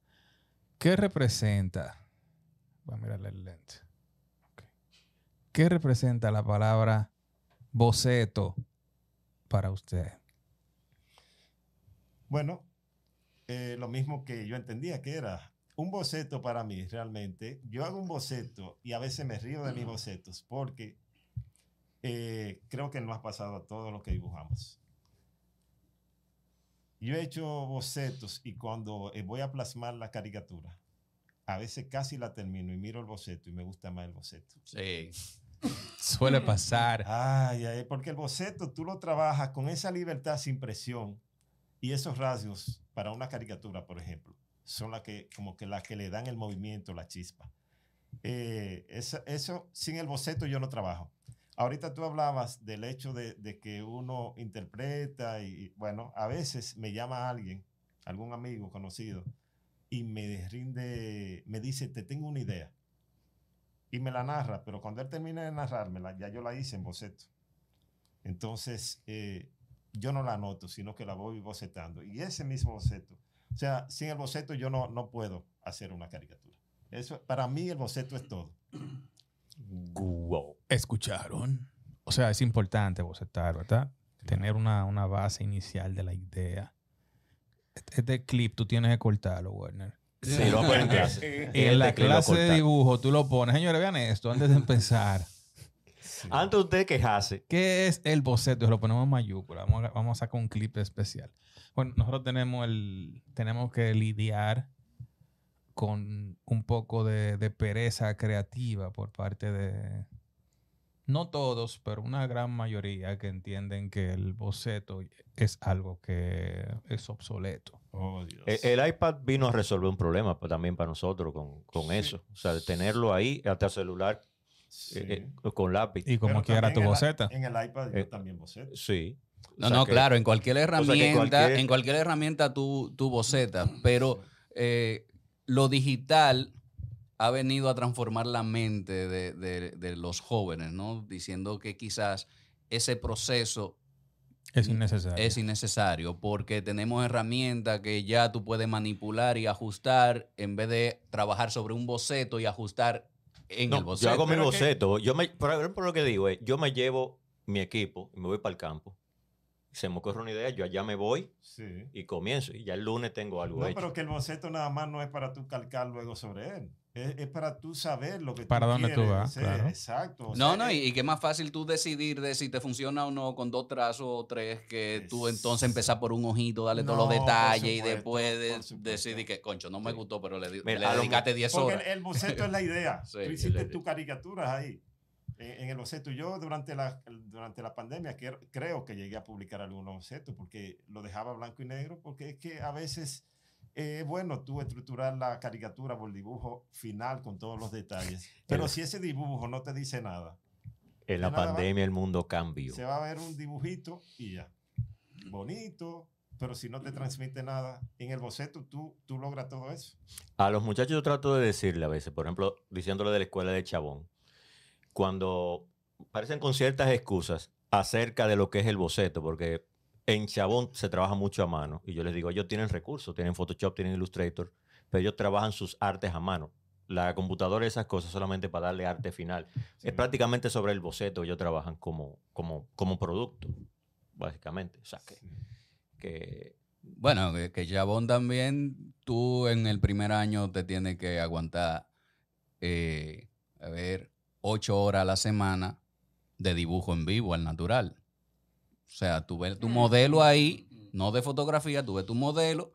[0.77, 2.05] ¿Qué representa?
[2.83, 3.87] Voy a mirarle el lente.
[5.57, 7.09] ¿Qué representa la palabra
[7.71, 8.53] boceto
[9.47, 10.13] para usted?
[12.29, 12.63] Bueno,
[13.47, 17.59] eh, lo mismo que yo entendía que era un boceto para mí realmente.
[17.71, 20.99] Yo hago un boceto y a veces me río de mis bocetos porque
[22.03, 24.79] eh, creo que nos ha pasado a todos los que dibujamos.
[26.99, 30.77] yo he hecho bocetos y cuando eh, voy a plasmar la caricatura,
[31.47, 34.55] a veces casi la termino y miro el boceto y me gusta más el boceto.
[34.63, 35.09] Sí.
[35.99, 37.03] Suele pasar.
[37.07, 41.19] Ay, porque el boceto tú lo trabajas con esa libertad sin presión
[41.81, 45.95] y esos rasgos para una caricatura, por ejemplo, son las que como que las que
[45.95, 47.51] le dan el movimiento, la chispa.
[48.23, 51.11] Eh, eso, eso, sin el boceto yo no trabajo.
[51.55, 56.93] Ahorita tú hablabas del hecho de, de que uno interpreta y, bueno, a veces me
[56.93, 57.65] llama alguien,
[58.05, 59.23] algún amigo conocido,
[59.89, 62.71] y me rinde, me dice, te tengo una idea.
[63.89, 66.84] Y me la narra, pero cuando él termina de narrármela, ya yo la hice en
[66.84, 67.26] boceto.
[68.23, 69.50] Entonces, eh,
[69.93, 72.04] yo no la anoto, sino que la voy bocetando.
[72.04, 73.15] Y ese mismo boceto,
[73.54, 76.56] o sea, sin el boceto yo no, no puedo hacer una caricatura.
[76.91, 78.54] Eso, para mí el boceto es todo.
[79.58, 80.58] Wow.
[80.69, 81.67] ¿Escucharon?
[82.04, 83.91] O sea, es importante bocetar, ¿verdad?
[84.26, 86.73] Tener una, una base inicial de la idea.
[87.73, 89.93] Este, este clip tú tienes que cortarlo, Werner.
[90.27, 91.51] Sí, lo hago en clase.
[91.53, 93.55] Y en la clase de dibujo tú lo pones.
[93.55, 95.25] Señores, vean esto antes de empezar.
[96.29, 98.67] Antes de usted quejarse, ¿Qué es el boceto?
[98.69, 99.65] Lo ponemos en mayúscula.
[99.65, 101.31] Vamos a, vamos a sacar un clip especial.
[101.75, 104.67] Bueno, nosotros tenemos, el, tenemos que lidiar
[105.75, 110.05] con un poco de, de pereza creativa por parte de,
[111.07, 115.01] no todos, pero una gran mayoría que entienden que el boceto
[115.35, 117.79] es algo que es obsoleto.
[117.91, 118.43] Oh, Dios.
[118.63, 122.23] el, el iPad vino a resolver un problema pues, también para nosotros con, con eso.
[122.31, 124.21] O sea, de tenerlo ahí, hasta el celular,
[124.69, 124.99] Sí.
[124.99, 126.03] eh, eh, con lápiz.
[126.05, 127.29] Y como Pero quiera tu boceta.
[127.31, 128.75] En el iPad yo Eh, también boceto.
[128.75, 129.17] Sí.
[129.55, 133.09] No, O sea no, que- claro, en cualquier herramienta, cualquier- en cualquier herramienta tú, tú
[133.09, 134.19] bocetas, pero
[134.55, 135.07] eh,
[135.45, 136.51] lo digital
[137.17, 141.06] ha venido a transformar la mente de, de- de los jóvenes, ¿no?
[141.08, 142.27] Diciendo que quizás
[142.69, 143.77] ese proceso
[144.53, 145.23] Es innecesario.
[145.23, 151.01] es innecesario porque tenemos herramientas que ya tú puedes manipular y ajustar en vez de
[151.10, 153.10] trabajar sobre un boceto y ajustar
[153.49, 154.12] en No, el yo boceto.
[154.12, 154.99] hago mi que- boceto.
[154.99, 158.27] Yo me, por ejemplo, lo que digo es, yo me llevo mi equipo y me
[158.27, 158.95] voy para el campo.
[159.71, 161.63] Se me ocurre una idea, yo allá me voy Sí.
[161.93, 162.51] y comienzo.
[162.56, 163.75] Y ya el lunes tengo algo No, hecho.
[163.75, 166.69] pero que el boceto nada más no es para tú calcar luego sobre él.
[166.97, 169.43] Es, es para tú saber lo que Para tú dónde tú quieres vas, hacer.
[169.43, 169.67] claro.
[169.69, 170.27] Exacto.
[170.29, 172.60] o No, sea, no, y, es- y qué más fácil tú decidir de si te
[172.60, 176.25] funciona o no con dos trazos o tres que tú Es- entonces empezar por un
[176.25, 179.91] ojito, darle todos los No, detalles y supuesto, después de- decidir que, concho, no me
[179.91, 179.97] Sí.
[179.97, 181.86] gustó, pero le, Mira, le dedicaste 10 Porque horas.
[181.88, 183.01] el, el boceto es la idea.
[183.05, 184.81] Sí, tú hiciste tus caricaturas ahí.
[185.39, 186.10] En, en el boceto.
[186.10, 190.79] Yo durante la, durante la pandemia que- creo que llegué a publicar algunos bocetos porque
[190.88, 193.23] lo dejaba blanco y negro porque es que a veces
[193.79, 198.27] eh, bueno tú estructurar la caricatura por el dibujo final con todos los detalles.
[198.47, 200.37] Pero El- si ese dibujo no te dice nada,
[201.05, 202.73] en la nada pandemia el mundo cambió.
[202.73, 204.51] se va a ver un dibujito y ya.
[205.29, 206.07] Bonito,
[206.39, 209.97] pero si no te transmite nada, en el boceto tú, tú logras todo eso.
[210.37, 213.51] A los muchachos yo trato de decirle a veces, por ejemplo, diciéndole de la escuela
[213.51, 214.07] de Chabón,
[214.93, 215.65] cuando
[216.11, 219.65] parecen con ciertas excusas acerca de lo que es el boceto, porque
[220.07, 223.35] en Chabón se trabaja mucho a mano, y yo les digo, ellos tienen recursos, tienen
[223.35, 224.53] Photoshop, tienen Illustrator,
[224.89, 226.51] pero ellos trabajan sus artes a mano.
[226.87, 229.45] La computadora y esas cosas solamente para darle arte final.
[229.53, 229.89] Sí.
[229.89, 233.49] Es prácticamente sobre el boceto, ellos trabajan como, como, como producto,
[234.13, 234.79] básicamente.
[234.79, 235.19] O sea, que,
[235.99, 241.89] que Bueno, que, Jabón también, tú en el primer año te tienes que aguantar,
[242.61, 243.27] eh,
[243.59, 245.79] a ver, ocho horas a la semana
[246.37, 247.96] de dibujo en vivo, al natural.
[248.88, 252.73] O sea, tú ves tu modelo ahí, no de fotografía, tú ves tu modelo,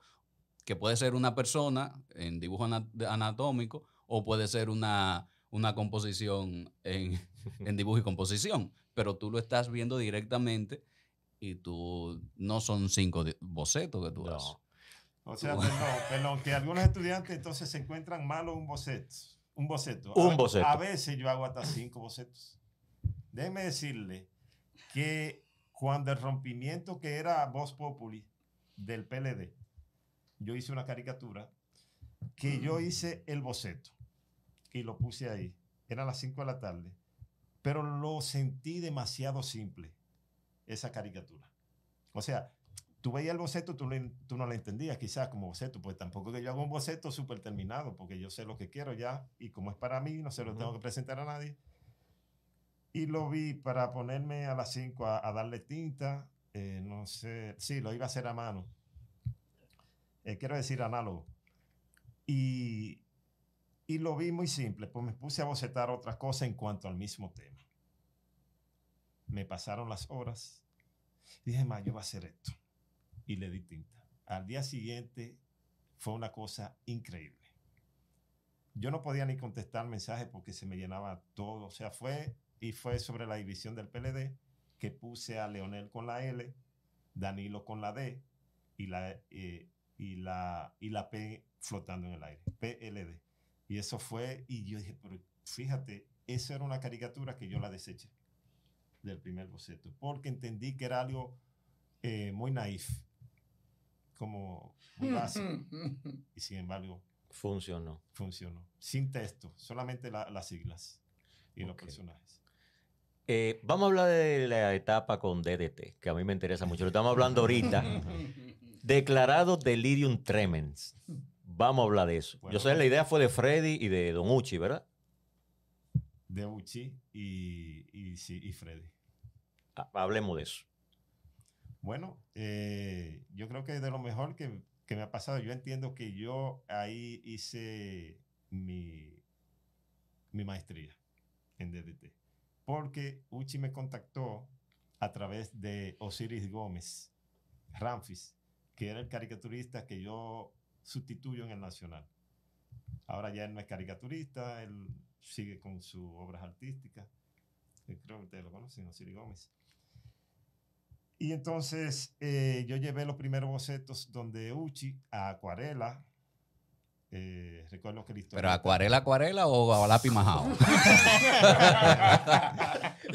[0.64, 6.72] que puede ser una persona en dibujo ana- anatómico o puede ser una, una composición
[6.84, 7.18] en,
[7.60, 10.84] en dibujo y composición, pero tú lo estás viendo directamente
[11.40, 14.36] y tú no son cinco bocetos que tú No.
[14.36, 14.56] haces.
[15.24, 15.70] O sea, perdón,
[16.10, 19.14] perdón, que algunos estudiantes entonces se encuentran malo un boceto.
[19.54, 20.12] Un boceto.
[20.14, 20.66] Un a, boceto.
[20.66, 22.58] A veces yo hago hasta cinco bocetos.
[23.32, 24.28] Déjeme decirle
[24.92, 25.44] que
[25.82, 28.24] cuando el rompimiento que era Voz Populi
[28.76, 29.52] del PLD,
[30.38, 31.50] yo hice una caricatura
[32.36, 33.90] que yo hice el boceto
[34.72, 35.56] y lo puse ahí.
[35.88, 36.92] Era a las 5 de la tarde.
[37.62, 39.92] Pero lo sentí demasiado simple,
[40.66, 41.50] esa caricatura.
[42.12, 42.52] O sea,
[43.00, 46.30] tú veías el boceto, tú, le- tú no lo entendías quizás como boceto, pues tampoco
[46.30, 49.50] que yo hago un boceto súper terminado, porque yo sé lo que quiero ya, y
[49.50, 51.56] como es para mí, no se lo tengo que presentar a nadie.
[52.92, 57.54] Y lo vi para ponerme a las 5 a, a darle tinta, eh, no sé,
[57.58, 58.66] sí, lo iba a hacer a mano.
[60.24, 61.26] Eh, quiero decir análogo.
[62.26, 63.00] Y,
[63.86, 66.96] y lo vi muy simple, pues me puse a bocetar otras cosas en cuanto al
[66.96, 67.58] mismo tema.
[69.26, 70.62] Me pasaron las horas.
[71.44, 72.52] Dije, ma, yo voy a hacer esto.
[73.26, 74.06] Y le di tinta.
[74.26, 75.38] al día siguiente
[75.96, 77.38] fue una cosa increíble.
[78.74, 81.66] Yo no podía ni contestar mensajes porque se me llenaba todo.
[81.66, 84.38] O sea, fue y fue sobre la división del PLD
[84.78, 86.54] que puse a Leonel con la L,
[87.12, 88.22] Danilo con la D
[88.76, 93.20] y la, eh, y la, y la P flotando en el aire, PLD.
[93.68, 97.68] Y eso fue, y yo dije, pero fíjate, esa era una caricatura que yo la
[97.68, 98.08] deseché
[99.02, 101.36] del primer boceto, porque entendí que era algo
[102.02, 102.88] eh, muy naif,
[104.14, 105.48] como muy básico,
[106.36, 108.02] y sin embargo Funcionó.
[108.12, 108.64] funcionó.
[108.78, 111.00] Sin texto, solamente la- las siglas
[111.56, 111.82] y los Ok.
[111.84, 112.41] personajes.
[113.28, 116.84] Eh, vamos a hablar de la etapa con DDT, que a mí me interesa mucho.
[116.84, 117.82] Lo estamos hablando ahorita.
[118.82, 120.96] Declarado delirium tremens.
[121.44, 122.38] Vamos a hablar de eso.
[122.40, 122.52] Bueno.
[122.54, 124.84] Yo sé, la idea fue de Freddy y de Don Uchi, ¿verdad?
[126.28, 128.88] De Uchi y, y, sí, y Freddy.
[129.76, 130.64] Ha- Hablemos de eso.
[131.80, 135.94] Bueno, eh, yo creo que de lo mejor que, que me ha pasado, yo entiendo
[135.94, 138.18] que yo ahí hice
[138.50, 139.22] mi,
[140.32, 140.96] mi maestría
[141.58, 142.12] en DDT.
[142.64, 144.48] Porque Uchi me contactó
[145.00, 147.12] a través de Osiris Gómez
[147.72, 148.36] Ramfis,
[148.74, 152.06] que era el caricaturista que yo sustituyo en el Nacional.
[153.06, 154.88] Ahora ya él no es caricaturista, él
[155.20, 157.08] sigue con sus obras artísticas.
[157.84, 159.50] Creo que ustedes lo conocen, Osiris Gómez.
[161.18, 166.04] Y entonces eh, yo llevé los primeros bocetos donde Uchi a acuarela.
[167.12, 168.40] Eh, recuerdo que la historia.
[168.42, 170.46] Pero acuarela, acuarela o a lápiz majado.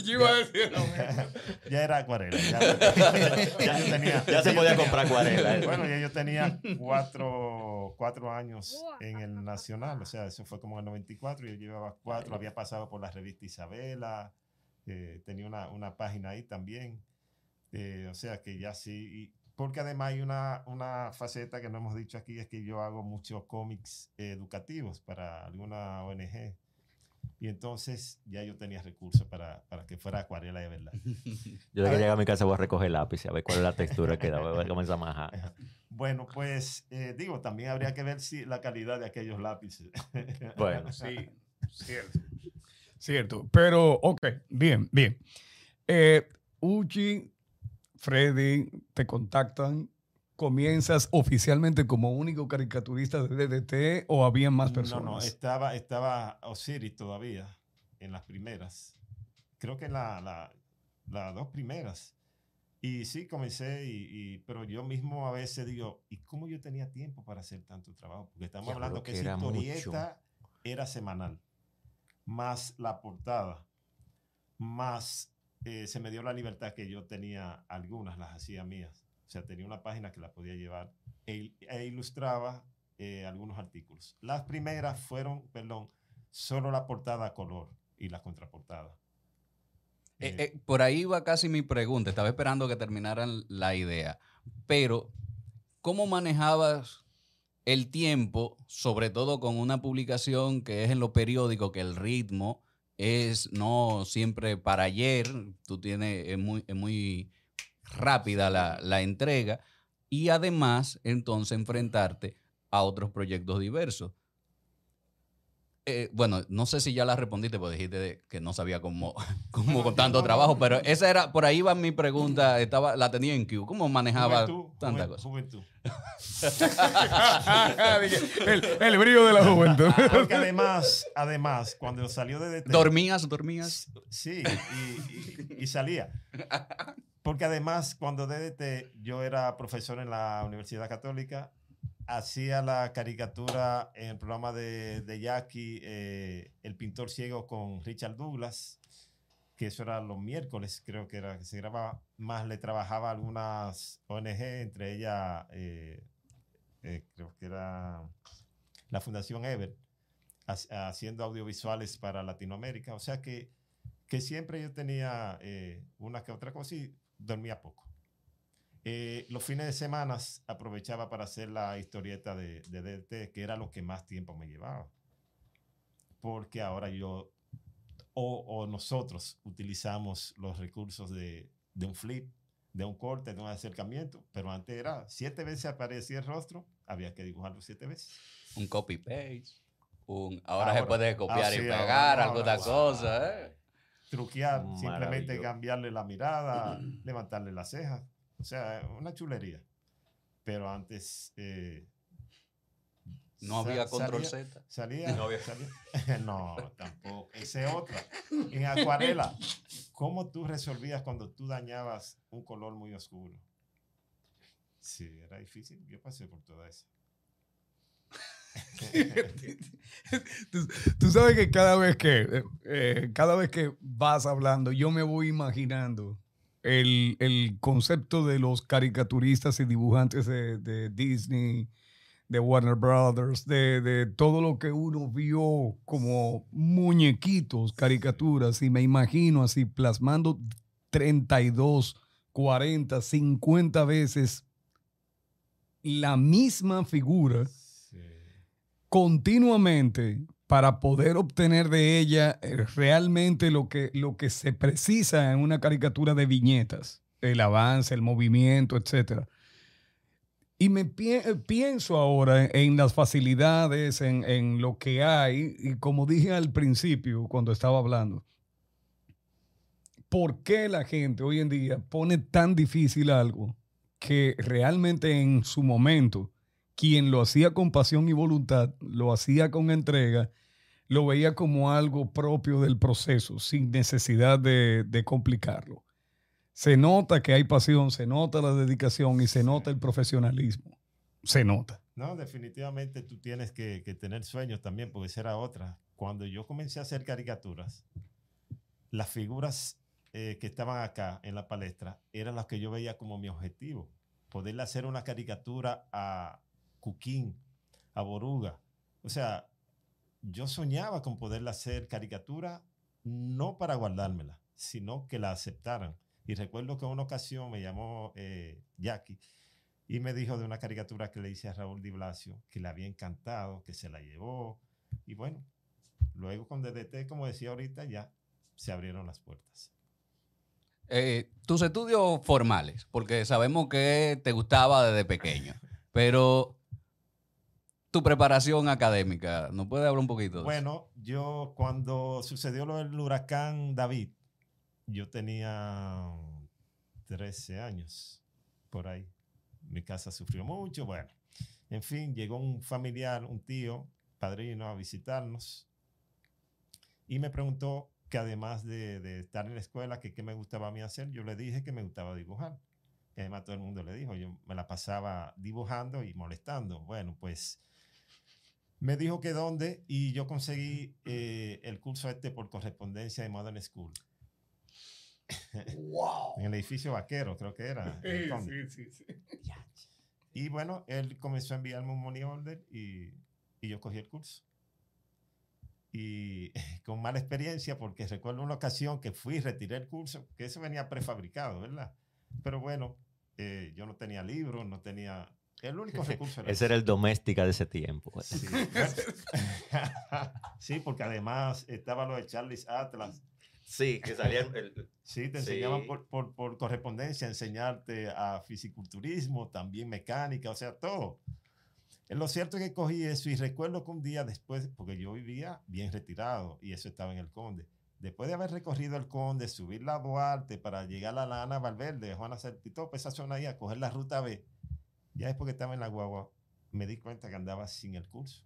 [0.03, 1.23] Yo iba a decir lo mismo.
[1.69, 2.37] ya era acuarela.
[2.37, 2.59] Ya,
[3.59, 5.57] ya yo tenía- Ya se podía tenía- comprar acuarela.
[5.57, 5.65] ¿eh?
[5.65, 10.75] Bueno, ya yo tenía cuatro, cuatro años en el Nacional, o sea, eso fue como
[10.75, 14.33] en el 94, yo llevaba cuatro, había pasado por la revista Isabela,
[14.85, 17.01] eh, tenía una, una página ahí también,
[17.71, 21.79] eh, o sea que ya sí, y- porque además hay una, una faceta que no
[21.79, 26.55] hemos dicho aquí, es que yo hago muchos cómics educativos para alguna ONG.
[27.39, 30.91] Y entonces ya yo tenía recursos para, para que fuera acuarela de verdad.
[31.73, 33.63] Yo de que llegue a mi casa voy a recoger lápiz a ver cuál es
[33.63, 34.39] la textura que da.
[34.39, 35.53] Voy a comenzar a majar.
[35.89, 39.91] Bueno, pues eh, digo, también habría que ver si la calidad de aquellos lápices.
[40.57, 41.29] Bueno, Sí,
[41.71, 42.19] cierto.
[42.97, 43.47] Cierto.
[43.51, 45.17] Pero, ok, bien, bien.
[45.87, 46.27] Eh,
[46.59, 47.31] Uchi,
[47.97, 49.89] Freddy, te contactan.
[50.35, 55.05] ¿Comienzas oficialmente como único caricaturista de DDT o había más personas?
[55.05, 57.57] No, no, estaba, estaba Osiris todavía
[57.99, 58.95] en las primeras.
[59.57, 60.53] Creo que en la, la-
[61.09, 62.13] las dos primeras.
[62.81, 66.91] Y sí, comencé, y, y- pero yo mismo a veces digo, ¿y cómo yo tenía
[66.91, 68.29] tiempo para hacer tanto trabajo?
[68.31, 69.49] Porque estamos hablando que, que esa mucho.
[69.49, 70.21] historieta
[70.63, 71.39] era semanal,
[72.25, 73.65] más la portada,
[74.59, 75.33] más
[75.67, 79.05] eh, se me dio la libertad que yo tenía algunas, las hacía mías.
[79.27, 80.93] O sea, tenía una página que la podía llevar
[81.25, 82.63] e, e ilustraba
[82.97, 84.17] eh, algunos artículos.
[84.21, 85.89] Las primeras fueron, perdón,
[86.29, 88.95] solo la portada a color y la contraportada.
[90.19, 92.09] Eh, por ahí va casi mi pregunta.
[92.09, 94.19] Estaba esperando que terminaran la idea.
[94.67, 95.11] Pero,
[95.81, 97.05] ¿cómo manejabas
[97.65, 102.63] el tiempo, sobre todo con una publicación que es en lo periódico, que el ritmo
[102.97, 105.27] es no siempre para ayer,
[105.67, 107.31] tú tienes, es muy, es muy
[107.83, 109.59] rápida la, la entrega,
[110.09, 112.35] y además, entonces, enfrentarte
[112.71, 114.11] a otros proyectos diversos.
[115.89, 119.15] Eh, bueno, no sé si ya la respondiste, porque dijiste que no sabía cómo,
[119.51, 123.33] cómo con tanto trabajo, pero esa era, por ahí va mi pregunta, estaba, la tenía
[123.33, 123.65] en Q.
[123.65, 125.23] ¿Cómo manejaba juventud, tanta juven- cosa?
[125.29, 125.63] juventud.
[128.45, 129.89] El, el brillo de la juventud.
[130.11, 133.87] Porque además, además, cuando salió de DT, ¿Dormías, dormías?
[134.09, 136.09] Sí, y, y- y salía.
[137.23, 141.51] Porque además, cuando DDT, yo era profesor en la Universidad Católica,
[142.07, 148.79] hacía la caricatura en el programa de, Jackie, eh, El pintor ciego con Richard Douglas,
[149.55, 152.01] que eso era los miércoles, creo que era que se grababa.
[152.17, 156.03] Más le trabajaba algunas ONG, entre ellas, eh,
[156.83, 158.01] eh, creo que era
[158.89, 159.75] la Fundación Ever,
[160.47, 162.93] ha- haciendo audiovisuales para Latinoamérica.
[162.95, 163.51] O sea que
[164.07, 165.39] que siempre yo tenía
[165.99, 167.86] una que otra cosa y dormía poco.
[168.89, 170.17] Eh, los fines de semana
[170.47, 174.47] aprovechaba para hacer la historieta de, de DT, que era lo que más tiempo me
[174.47, 174.87] llevaba.
[176.21, 177.33] Porque ahora yo
[178.13, 182.31] o, o nosotros utilizamos los recursos de, de un flip,
[182.71, 187.13] de un corte, de un acercamiento, pero antes era siete veces aparecía el rostro, había
[187.13, 188.09] que dibujarlo siete veces.
[188.55, 189.43] Un copy-paste.
[190.05, 190.87] Un, ahora, se Ahora.
[190.87, 192.63] puede copiar Ah, y sí, pegar, ahora, alguna ahora.
[192.63, 193.41] cosa.
[193.47, 193.57] ¿eh?
[194.09, 198.01] truquear, simplemente cambiarle la mirada, levantarle las cejas.
[198.39, 199.61] O sea, una chulería.
[200.43, 201.85] pero antes eh,
[203.41, 204.63] No había control salía- Z.
[204.67, 205.67] Salía, No había- salía-
[206.25, 207.29] no, tampoco.
[207.33, 208.01] Esa es otra.
[208.51, 209.35] En acuarela,
[209.91, 213.33] ¿cómo tú resolvías cuando tú dañabas un color muy oscuro?
[214.79, 215.85] Sí, era difícil.
[215.87, 216.85] Yo pasé por toda eso.
[220.51, 220.67] tú,
[220.99, 225.03] tú sabes que cada vez que, eh, eh, cada vez que vas hablando, yo me
[225.03, 226.17] voy imaginando
[226.67, 231.69] el, el concepto de los caricaturistas y dibujantes de, de Disney,
[232.27, 238.81] de Warner Brothers, de, de todo lo que uno vio como muñequitos, caricaturas, y me
[238.81, 240.39] imagino así plasmando
[240.89, 241.95] 32,
[242.33, 244.43] 40, 50 veces
[245.81, 247.45] la misma figura
[247.89, 247.97] Sí.
[248.89, 255.39] continuamente para poder obtener de ella eh, realmente lo que, lo que se precisa en
[255.39, 259.25] una caricatura de viñetas, el avance, el movimiento, etc.
[260.57, 265.75] Y me eh, pienso ahora en, en las facilidades, en, en lo que hay, y
[265.75, 268.23] como dije al principio cuando estaba hablando,
[270.07, 273.57] ¿por qué la gente hoy en día pone tan difícil algo
[273.99, 276.31] que realmente en su momento
[276.77, 280.29] quien lo hacía con pasión y voluntad, lo hacía con entrega,
[280.87, 285.83] lo veía como algo propio del proceso, sin necesidad de, de complicarlo.
[286.53, 290.77] Se nota que hay pasión, se nota la dedicación y se nota el profesionalismo.
[291.23, 291.81] Se nota.
[291.95, 295.79] No, definitivamente tú tienes que, que tener sueños también, porque esa era otra.
[295.95, 297.85] Cuando yo comencé a hacer caricaturas,
[298.91, 299.79] las figuras
[300.13, 303.89] eh, que estaban acá en la palestra eran las que yo veía como mi objetivo.
[304.29, 306.39] Poderle hacer una caricatura a
[306.87, 307.35] Cuquín,
[307.93, 308.61] a Boruga.
[309.03, 309.49] O sea,
[310.21, 312.63] yo soñaba con poderle hacer caricatura
[313.03, 315.97] no para guardármela, sino que la aceptaran.
[316.25, 319.19] Y recuerdo que una ocasión me llamó eh, Jackie
[319.85, 322.69] y me dijo de una caricatura que le hice a Raúl Di Blasio, que le
[322.69, 324.57] había encantado, que se la llevó.
[325.05, 325.45] Y bueno,
[326.13, 328.13] luego con DDT, como decía ahorita, ya
[328.55, 329.73] se abrieron las puertas.
[330.87, 335.53] Eh, tus estudios formales, porque sabemos que te gustaba desde pequeño,
[335.91, 336.56] pero
[337.97, 340.43] tu preparación académica, ¿nos puede hablar un poquito?
[340.43, 344.09] Bueno, yo cuando sucedió lo del huracán David,
[344.85, 346.11] yo tenía
[347.07, 348.21] 13 años
[348.69, 349.09] por ahí.
[349.71, 351.09] Mi casa sufrió mucho, bueno.
[351.71, 353.87] En fin, llegó un familiar, un tío,
[354.19, 355.67] padrino, a visitarnos
[357.07, 360.67] y me preguntó que además de, de estar en la escuela, que qué me gustaba
[360.67, 362.59] a mí hacer, yo le dije que me gustaba dibujar.
[363.15, 366.81] Y además todo el mundo le dijo, yo me la pasaba dibujando y molestando.
[366.81, 367.59] Bueno, pues
[368.79, 373.61] me dijo que dónde y yo conseguí eh, el curso este por correspondencia de Modern
[373.61, 373.91] School.
[376.37, 377.99] En el edificio vaquero, creo que era.
[378.03, 378.67] en el Conde.
[380.33, 383.11] Y bueno, él comenzó a enviarme un money order y,
[383.59, 384.43] y yo cogí el curso.
[385.91, 386.51] Y
[386.85, 390.61] con mala experiencia, porque recuerdo una ocasión que fui y retiré el curso, que eso
[390.61, 391.93] venía prefabricado, ¿verdad?
[392.43, 392.95] Pero bueno,
[393.37, 395.29] eh, yo no tenía libros, no tenía...
[395.63, 398.11] El único recurso Ese era el doméstica de ese tiempo.
[398.21, 398.45] Sí.
[400.59, 403.23] Sí, porque además estaba lo de Charles Atlas.
[403.65, 404.53] Sí, que salían.
[404.55, 405.51] el- Sí, te Sí.
[405.51, 411.19] enseñaban por, por, por correspondencia, enseñarte a fisiculturismo, también mecánica, o sea, todo.
[412.09, 415.13] Eh, Lo cierto es que cogí eso y recuerdo que un día después, porque yo
[415.13, 417.65] vivía bien retirado y eso estaba en el Conde.
[417.99, 422.13] Después de haber recorrido el Conde, subir la Duarte para llegar a la Ana Valverde,
[422.15, 424.43] Juana Certito, esa zona ahí, a coger la ruta B,
[425.17, 426.31] ya después que estaba en la guagua,
[426.71, 428.43] me di cuenta que andaba sin el curso.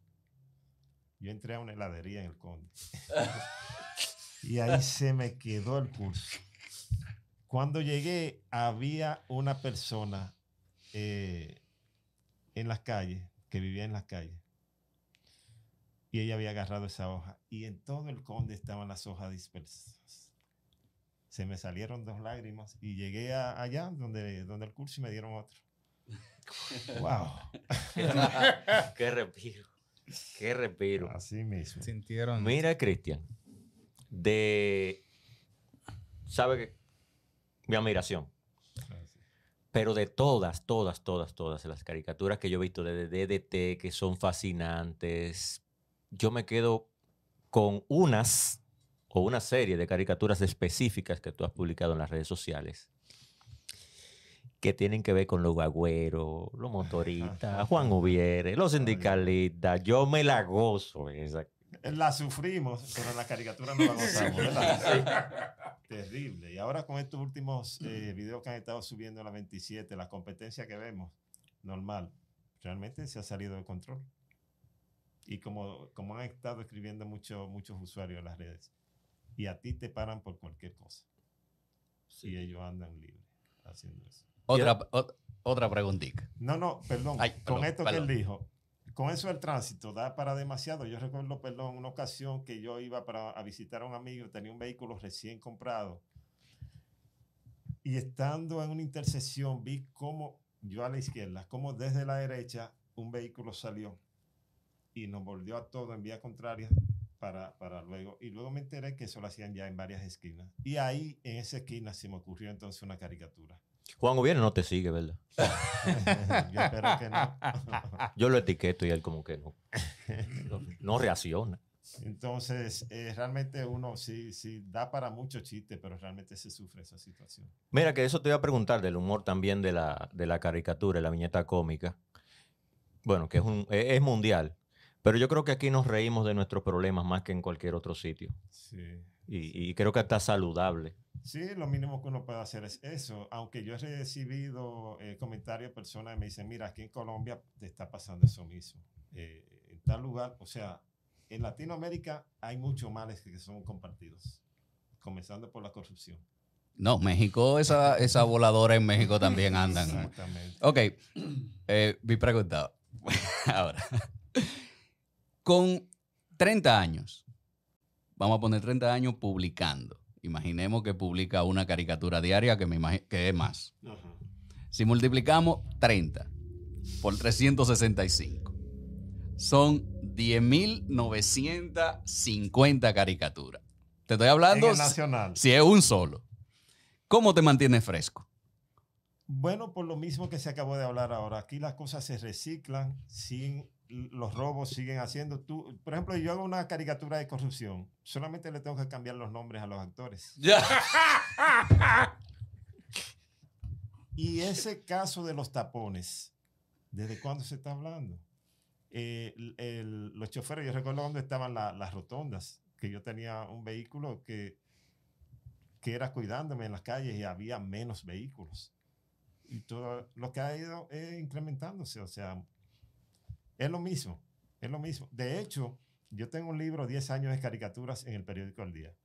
[1.19, 2.67] Yo entré a una heladería en el Conde.
[4.43, 6.39] y ahí se me quedó el curso.
[7.47, 10.35] Cuando llegué, había una persona
[10.93, 11.61] eh,
[12.55, 14.39] en las calles, que vivía en las calles,
[16.11, 20.31] y ella había agarrado esa hoja, y en todo el conde estaban las hojas dispersas.
[21.29, 25.11] Se me salieron dos lágrimas y llegué a- allá donde, donde el curso y me
[25.11, 25.59] dieron otro.
[26.99, 27.27] ¡Wow!
[28.97, 29.65] Qué respiro.
[30.37, 31.09] Qué respiro.
[31.11, 31.81] Así mismo.
[31.81, 32.43] Sintieron.
[32.43, 33.25] Mira, Cristian,
[34.09, 35.05] de.
[36.27, 36.75] ¿Sabe qué?
[37.67, 38.29] Mi admiración.
[39.71, 43.91] Pero de todas, todas, todas, todas las caricaturas que yo he visto de DDT, que
[43.91, 45.63] son fascinantes,
[46.09, 46.89] yo me quedo
[47.49, 48.61] con unas
[49.07, 52.90] o una serie de caricaturas específicas que tú has publicado en las redes sociales
[54.61, 59.83] que tienen que ver con los guagüeros, los motoristas, Juan Ubiere, los sindicalistas.
[59.83, 61.09] Yo me la gozo.
[61.09, 61.47] Esa.
[61.83, 65.55] La sufrimos, pero en la caricatura no la gozamos, ¿verdad?
[65.87, 66.53] Terrible.
[66.53, 70.07] Y ahora con estos últimos eh, videos que han estado subiendo en la 27, la
[70.07, 71.11] competencia que vemos,
[71.63, 72.11] normal.
[72.61, 73.99] Realmente se ha salido de control.
[75.25, 78.71] Y como, como han estado escribiendo muchos muchos usuarios en las redes,
[79.35, 81.03] y a ti te paran por cualquier cosa.
[82.21, 83.25] Y ellos andan libres
[83.63, 84.30] haciendo eso.
[84.51, 86.29] Otra, ot- otra preguntita.
[86.39, 87.17] No, no, perdón.
[87.19, 88.07] Ay, con perdón, esto perdón.
[88.07, 88.47] que él dijo,
[88.93, 90.85] con eso el tránsito da para demasiado.
[90.85, 94.51] Yo recuerdo, perdón, una ocasión que yo iba para, a visitar a un amigo, tenía
[94.51, 96.01] un vehículo recién comprado.
[97.83, 102.71] Y estando en una intersección, vi cómo, yo a la izquierda, cómo desde la derecha
[102.95, 103.97] un vehículo salió
[104.93, 106.69] y nos volvió a todo en vía contraria
[107.17, 108.17] para, para luego.
[108.21, 110.47] Y luego me enteré que eso lo hacían ya en varias esquinas.
[110.63, 113.59] Y ahí, en esa esquina, se me ocurrió entonces una caricatura.
[113.99, 115.15] Juan Gobierno no te sigue, ¿verdad?
[116.51, 117.37] yo espero que no.
[118.15, 119.55] Yo lo etiqueto y él como que no.
[120.79, 121.59] No, reacciona.
[122.03, 126.97] Entonces, eh, realmente uno sí, sí da para mucho chiste, pero realmente se sufre esa
[126.97, 127.49] situación.
[127.69, 131.01] Mira, que eso te iba a preguntar del humor también de la, de la caricatura,
[131.01, 131.97] la viñeta cómica.
[133.03, 134.55] Bueno, que es, un, es, es mundial.
[135.01, 137.95] Pero yo creo que aquí nos reímos de nuestros problemas más que en cualquier otro
[137.95, 138.31] sitio.
[138.49, 139.01] Sí.
[139.27, 140.95] Y, y creo que está saludable.
[141.23, 143.27] Sí, lo mínimo que uno puede hacer es eso.
[143.31, 147.41] Aunque yo he recibido eh, comentarios de personas que me dicen, mira, aquí en Colombia
[147.59, 148.81] te está pasando eso mismo.
[149.13, 150.81] Eh, en tal lugar, o sea,
[151.29, 154.41] en Latinoamérica hay muchos males que son compartidos,
[154.99, 156.17] comenzando por la corrupción.
[156.75, 159.87] No, México, esa, esa voladora en México también andan.
[159.89, 160.57] Exactamente.
[160.61, 160.77] Ok,
[161.67, 162.73] eh, mi pregunta.
[163.45, 163.83] Ahora,
[165.43, 165.87] con
[166.37, 167.25] 30 años,
[168.15, 170.00] vamos a poner 30 años publicando.
[170.21, 173.73] Imaginemos que publica una caricatura diaria que, me que es más.
[173.85, 174.13] Ajá.
[174.69, 176.29] Si multiplicamos 30
[177.01, 178.53] por 365,
[179.35, 179.83] son
[180.15, 183.61] 10.950 caricaturas.
[184.05, 185.33] Te estoy hablando En el nacional.
[185.35, 186.23] si es un solo.
[187.07, 188.27] ¿Cómo te mantienes fresco?
[189.27, 192.97] Bueno, por lo mismo que se acabó de hablar ahora, aquí las cosas se reciclan,
[193.07, 195.39] siguen, los robos siguen haciendo.
[195.39, 199.31] Tú, por ejemplo, yo hago una caricatura de corrupción, solamente le tengo que cambiar los
[199.31, 200.33] nombres a los actores.
[204.15, 206.33] Y ese caso de los tapones,
[206.91, 208.19] ¿desde cuándo se está hablando?
[208.91, 213.43] Eh, el- el- los choferes, yo recuerdo dónde estaban la- las rotondas, que yo tenía
[213.43, 214.57] un vehículo que,
[215.79, 218.73] que era cuidándome en las calles y había menos vehículos.
[219.47, 222.43] Y todo lo que ha ido eh, incrementándose, o sea,
[223.61, 224.19] es lo mismo,
[224.59, 225.07] es lo mismo.
[225.11, 225.77] De hecho,
[226.09, 228.95] yo tengo un libro, 10 años de caricaturas en el periódico El Día.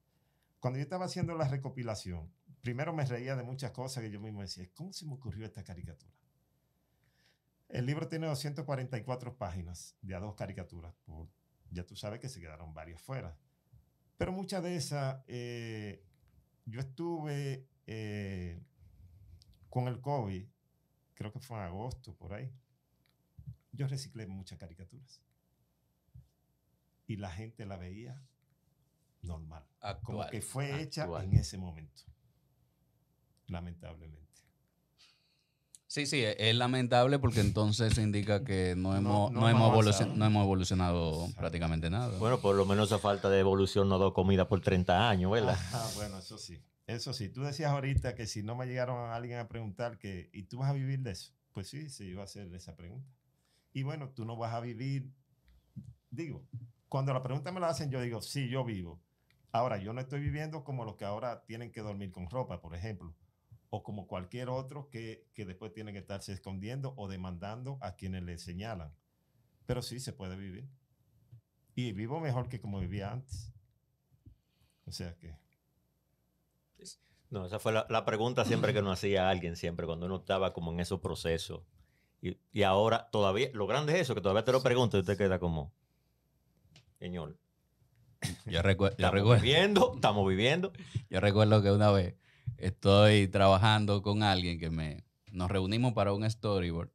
[0.61, 2.33] Cuando yo estaba haciendo la recopilación,
[2.63, 5.63] primero me reía de muchas cosas que yo mismo decía, ¿cómo se me ocurrió esta
[5.63, 6.15] caricatura?
[7.69, 10.95] El libro tiene 244 páginas de a dos caricaturas.
[11.71, 13.37] ya tú sabes que se quedaron varias fuera.
[14.17, 16.03] Pero muchas de esas, eh,
[16.65, 18.63] yo estuve eh,
[19.69, 20.47] con el COVID,
[21.13, 22.51] creo que fue en agosto, por ahí.
[23.77, 25.21] Yo reciclé muchas caricaturas.
[27.07, 28.21] Y la gente la veía
[29.23, 29.65] normal.
[30.03, 31.25] Como que fue hecha Actual.
[31.27, 32.03] en ese momento.
[33.49, 34.25] Lamentablemente.
[35.89, 39.73] Sí, sí, es es lamentable porque entonces indica que no hemos, no no, hemos hemos,
[39.73, 40.17] evolucion- avanzado.
[40.17, 41.41] no hemos evolucionado Exacto.
[41.41, 42.19] prácticamente nada.
[42.19, 45.57] Bueno, por lo menos esa falta de evolución no dio comida por 30 años, ¿verdad?
[45.73, 46.61] Ah, bueno, eso sí.
[46.89, 47.29] Eso sí.
[47.29, 50.59] Tú decías ahorita que si no me llegaron a alguien a preguntar que, ¿y tú
[50.59, 51.33] vas a vivir de eso?
[51.53, 53.09] Pues sí, se iba a hacer esa pregunta.
[53.77, 55.13] Y bueno, tú no vas a vivir.
[56.11, 56.47] Digo,
[56.89, 59.03] cuando la pregunta me la hacen, yo digo, sí, yo vivo.
[59.53, 62.75] Ahora, yo no estoy viviendo como los que ahora tienen que dormir con ropa, por
[62.75, 63.15] ejemplo.
[63.69, 68.23] O como cualquier otro que, que después tiene que estarse escondiendo o demandando a quienes
[68.23, 68.95] le señalan.
[69.67, 70.67] Pero sí se puede vivir.
[71.75, 73.53] Y vivo mejor que como vivía antes.
[74.87, 75.37] O sea que.
[77.29, 80.73] No, esa fue la, pregunta siempre que nos hacía alguien, siempre, cuando uno estaba como
[80.73, 81.61] en esos procesos.
[82.29, 85.17] Y, y ahora todavía, lo grande es eso, que todavía te lo pregunto y usted
[85.17, 85.73] queda como,
[86.99, 87.37] señor,
[88.47, 90.73] Yo, recue- yo estamos recuerdo, viviendo, estamos viviendo.
[91.11, 92.15] yo recuerdo que una vez
[92.57, 96.91] estoy trabajando con alguien que me nos reunimos para un storyboard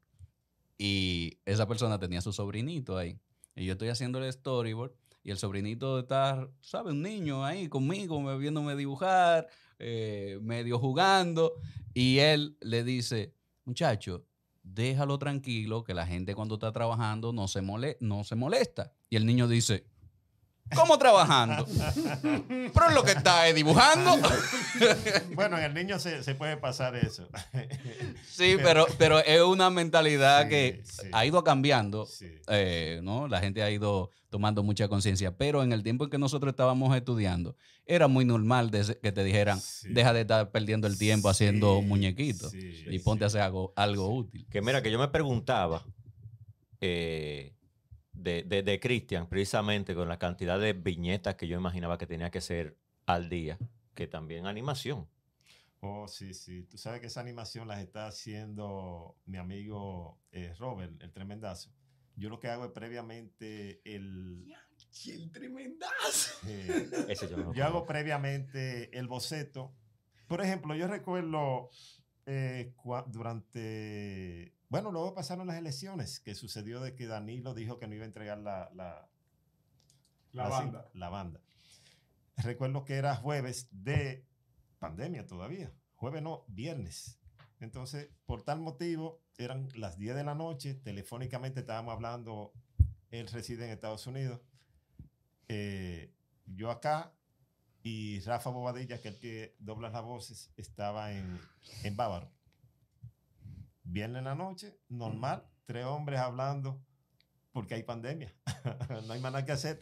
[0.78, 3.20] y esa persona tenía su sobrinito ahí.
[3.56, 6.94] Y yo estoy haciendo el storyboard y el sobrinito está, ¿sabes?
[6.94, 11.54] Un niño ahí conmigo, me- viéndome dibujar, eh, medio jugando.
[11.94, 14.26] Y él le dice, muchacho,
[14.64, 18.94] déjalo tranquilo, que la gente cuando está trabajando no se, mole no se molesta.
[19.10, 19.86] Y el niño dice,
[20.76, 21.66] ¿Cómo trabajando?
[22.24, 24.12] Pero es lo que está es dibujando.
[25.36, 27.28] Bueno, en el niño se, se puede pasar eso.
[28.30, 31.08] Sí, pero, pero es una mentalidad Sí, que sí.
[31.12, 32.06] ha ido cambiando.
[32.06, 32.28] Sí.
[32.48, 33.28] eh, ¿no?
[33.28, 35.36] La gente ha ido tomando mucha conciencia.
[35.38, 37.56] Pero en el tiempo en que nosotros estábamos estudiando,
[37.86, 39.90] era muy normal que te dijeran, Sí.
[39.92, 44.08] deja de estar perdiendo el tiempo haciendo muñequitos sí, y ponte a hacer algo, algo
[44.16, 44.48] útil.
[44.50, 45.86] Que mira, que yo me preguntaba
[46.80, 47.54] eh,
[48.22, 52.32] de, de, de Cristian, precisamente con la cantidad de viñetas que yo imaginaba que tenía
[52.32, 53.58] que ser al día,
[53.94, 55.08] que también animación.
[55.82, 56.64] Oh, sí, sí.
[56.64, 61.72] Tú sabes que esa animación las está haciendo mi amigo eh, Robert, el tremendazo.
[62.16, 64.46] Yo lo que hago es previamente el...
[65.08, 66.38] el tremendazo.
[66.48, 69.74] eh, Ese yo no lo yo hago previamente el boceto.
[70.28, 71.72] Por ejemplo, yo recuerdo
[72.28, 72.74] eh,
[73.08, 74.54] durante...
[74.72, 78.08] Bueno, luego pasaron las elecciones, que sucedió de que Danilo dijo que no iba a
[78.08, 79.10] entregar la, la,
[80.32, 80.84] La la banda.
[80.84, 81.42] cinta, la banda.
[82.38, 84.26] Recuerdo que era jueves de
[84.80, 85.74] pandemia todavía.
[85.96, 87.20] Jueves no, viernes.
[87.60, 90.74] Entonces, por tal motivo, eran las 10 de la noche.
[90.76, 92.54] Telefónicamente estábamos hablando.
[93.10, 94.40] Él reside en Estados Unidos.
[95.50, 96.14] eh,
[96.46, 97.14] yo acá.
[97.84, 101.40] Y Rafa Bobadilla, que el que dobla las voces, estaba en,
[101.84, 102.32] en Bávaro.
[103.92, 105.46] Viernes en la noche, normal.
[105.66, 106.82] Tres hombres hablando
[107.52, 108.34] porque hay pandemia.
[109.06, 109.82] no hay más nada que hacer.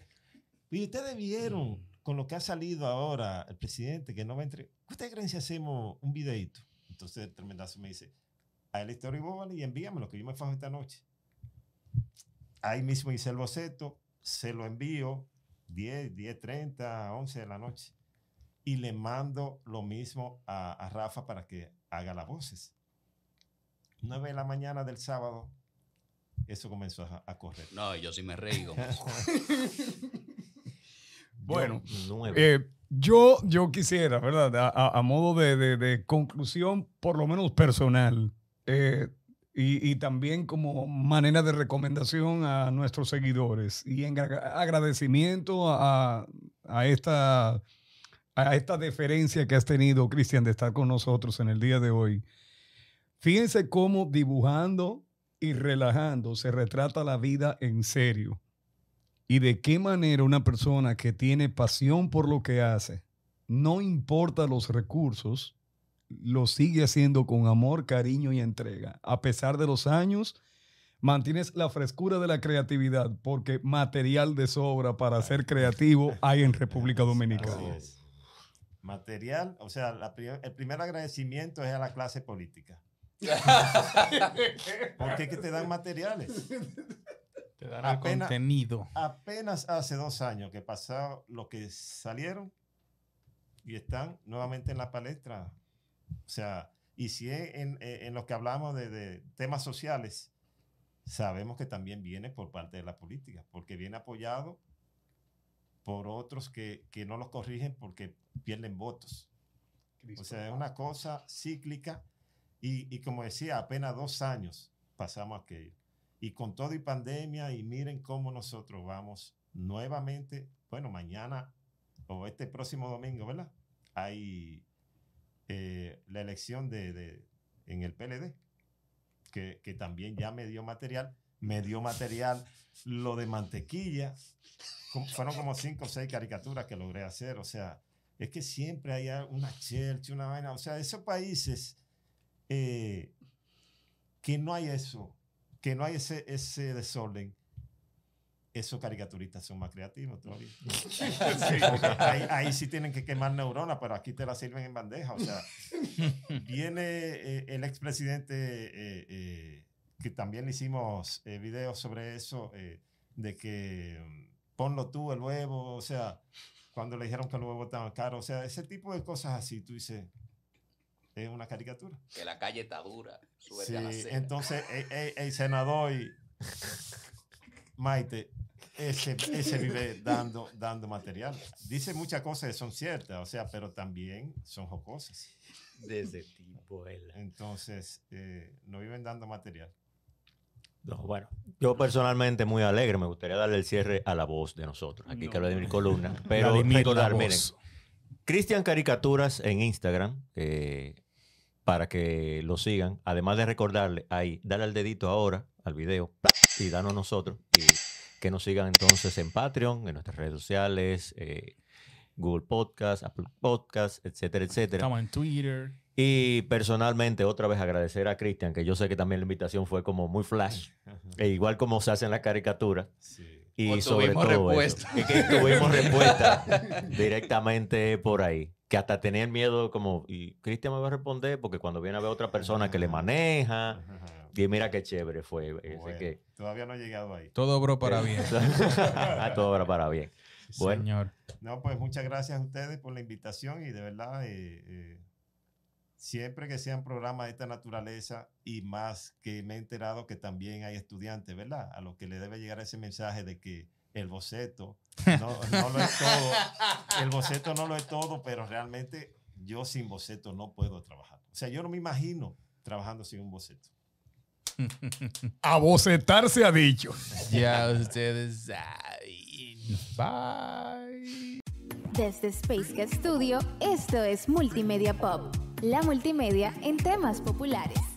[0.71, 4.45] Y ustedes vieron con lo que ha salido ahora el presidente que no va a
[4.45, 4.65] entre.
[4.65, 6.61] ¿Qué ustedes creen si hacemos un videito?
[6.89, 8.11] Entonces el tremendazo me dice,
[8.71, 11.03] a el storyboard y envíamelo que yo me fajo esta noche.
[12.63, 15.27] Ahí mismo hice el boceto, se lo envío
[15.67, 17.93] 10, 10, 30, 11 de la noche.
[18.63, 22.73] Y le mando lo mismo a, a Rafa para que haga las voces.
[24.01, 25.49] 9 de la mañana del sábado,
[26.47, 27.67] eso comenzó a, a correr.
[27.73, 28.65] No, yo sí me reí.
[31.41, 31.81] Bueno.
[32.35, 34.55] Eh, yo, yo quisiera, ¿verdad?
[34.55, 38.31] A, a- a modo de, de- de conclusión, por lo menos personal,
[38.67, 39.07] eh,
[39.53, 46.27] y, y también como manera de recomendación a nuestros seguidores y en agra- agradecimiento a,
[46.65, 47.61] a esta,
[48.35, 51.89] a esta deferencia que has tenido, Cristian, de estar con nosotros en el día de
[51.89, 52.23] hoy.
[53.19, 55.05] Fíjense cómo dibujando
[55.39, 58.39] y relajando se retrata la vida en serio
[59.27, 63.03] y de qué manera una persona que tiene pasión por lo que hace,
[63.47, 65.55] no importa los recursos,
[66.09, 68.99] lo sigue haciendo con amor, cariño y entrega.
[69.03, 70.41] A pesar de los años,
[71.01, 76.53] mantienes la frescura de la creatividad porque material de sobra para ser creativo hay en
[76.53, 77.75] República Dominicana.
[78.81, 82.81] Material, o sea, la el primer agradecimiento es a la clase política.
[84.97, 86.47] Porque es que te dan materiales.
[87.57, 88.89] Te dan el Apenas- contenido.
[88.93, 92.51] Apenas hace dos años que pasaron lo que salieron
[93.65, 95.51] y están nuevamente en la palestra.
[96.25, 100.31] O sea, y si es en, en- en lo que hablamos de, de temas sociales,
[101.05, 104.59] sabemos que también viene por parte de la política, porque viene apoyado
[105.83, 109.27] por otros que, que no los corrigen porque pierden votos.
[110.17, 112.03] O sea, es una cosa cíclica
[112.61, 115.73] y, y como decía, apenas dos años pasamos aquello.
[116.19, 121.53] Y con todo y pandemia, y miren cómo nosotros vamos nuevamente, bueno, mañana
[122.07, 123.51] o este próximo domingo, ¿verdad?
[123.93, 124.63] Hay
[125.47, 127.25] eh, la elección de, de-
[127.67, 128.33] en el PLD,
[129.31, 132.43] que, que también ya me dio material, me dio material
[132.85, 134.15] lo de mantequilla,
[134.91, 137.79] como- fueron como cinco o seis caricaturas que logré hacer, o sea,
[138.17, 141.77] es que siempre hay una church, una vaina, o sea, esos países
[142.49, 143.13] eh,
[144.21, 145.15] que no hay eso,
[145.61, 147.35] que no hay ese, ese desorden,
[148.53, 150.49] esos caricaturistas son más creativos todavía.
[151.69, 155.13] Porque ahí, ahí sí tienen que quemar neuronas, pero aquí te la sirven en bandeja.
[155.13, 155.41] O sea,
[156.47, 159.63] viene eh, el expresidente, eh, eh,
[159.99, 162.81] que también le hicimos eh, videos sobre eso, eh,
[163.15, 166.21] de que mm, ponlo tú el huevo, o sea,
[166.71, 169.61] cuando le dijeron que el huevo estaba caro, o sea, ese tipo de cosas así,
[169.61, 170.05] tú dices,
[171.23, 171.97] es una caricatura.
[172.13, 173.19] Que la calle está dura.
[173.37, 173.73] Sí,
[174.09, 176.11] entonces eh, eh, el senador y
[177.77, 178.29] Maite,
[178.77, 181.35] ese, ese vive dando, dando material.
[181.67, 185.37] Dice muchas cosas que son ciertas, o sea, pero también son jocosas.
[185.79, 187.09] De ese tipo, él.
[187.15, 189.73] Entonces, eh, no viven dando material.
[190.83, 194.65] No, bueno, yo personalmente muy alegre, me gustaría darle el cierre a la voz de
[194.65, 197.37] nosotros, aquí que habla de mi columna, pero la recordar, miren,
[198.23, 200.95] Cristian Caricaturas en Instagram, eh,
[201.69, 206.11] para que lo sigan, además de recordarle ahí, dale al dedito ahora al video
[206.57, 207.61] y danos nosotros, y
[208.19, 211.57] que nos sigan entonces en Patreon, en nuestras redes sociales, eh,
[212.15, 214.77] Google Podcast, Apple Podcast, etcétera, etcétera.
[214.77, 215.73] Estamos en Twitter.
[215.95, 219.83] Y personalmente, otra vez agradecer a Cristian, que yo sé que también la invitación fue
[219.83, 220.71] como muy flash,
[221.17, 222.89] e igual como se hace en la caricatura.
[222.97, 223.43] Sí.
[223.55, 224.89] Y O sobre tuvimos todo respuesta.
[224.95, 226.45] eso, que, que tuvimos respuesta
[226.97, 228.51] directamente por ahí.
[228.69, 232.01] Que hasta tenían miedo como, y Cristian me va a responder porque cuando viene a
[232.01, 233.81] ver otra persona que le maneja,
[234.35, 235.49] y mira qué chévere fue.
[235.49, 237.29] Así que, Todavía no he llegado ahí.
[237.31, 238.21] Todo obro para bien.
[238.21, 240.11] a todo ahora para bien.
[240.57, 240.81] Bueno.
[240.81, 241.11] Señor.
[241.41, 244.99] No, pues muchas gracias a ustedes por la invitación y de verdad, eh, eh,
[245.95, 250.63] siempre que sean programas de esta naturaleza y más que me he enterado que también
[250.63, 251.69] hay estudiantes, ¿verdad?
[251.73, 255.79] A los que le debe llegar ese mensaje de que el boceto no, no lo
[255.79, 256.31] es todo.
[257.01, 261.19] El boceto no lo es todo, pero realmente yo sin boceto no puedo trabajar.
[261.31, 263.69] O sea, yo no me imagino trabajando sin un boceto.
[265.41, 266.93] A bocetar se ha dicho.
[267.31, 269.79] Ya ustedes saben.
[269.95, 271.41] Bye.
[271.93, 277.88] Desde Space Cat Studio, esto es Multimedia Pop, la multimedia en temas populares.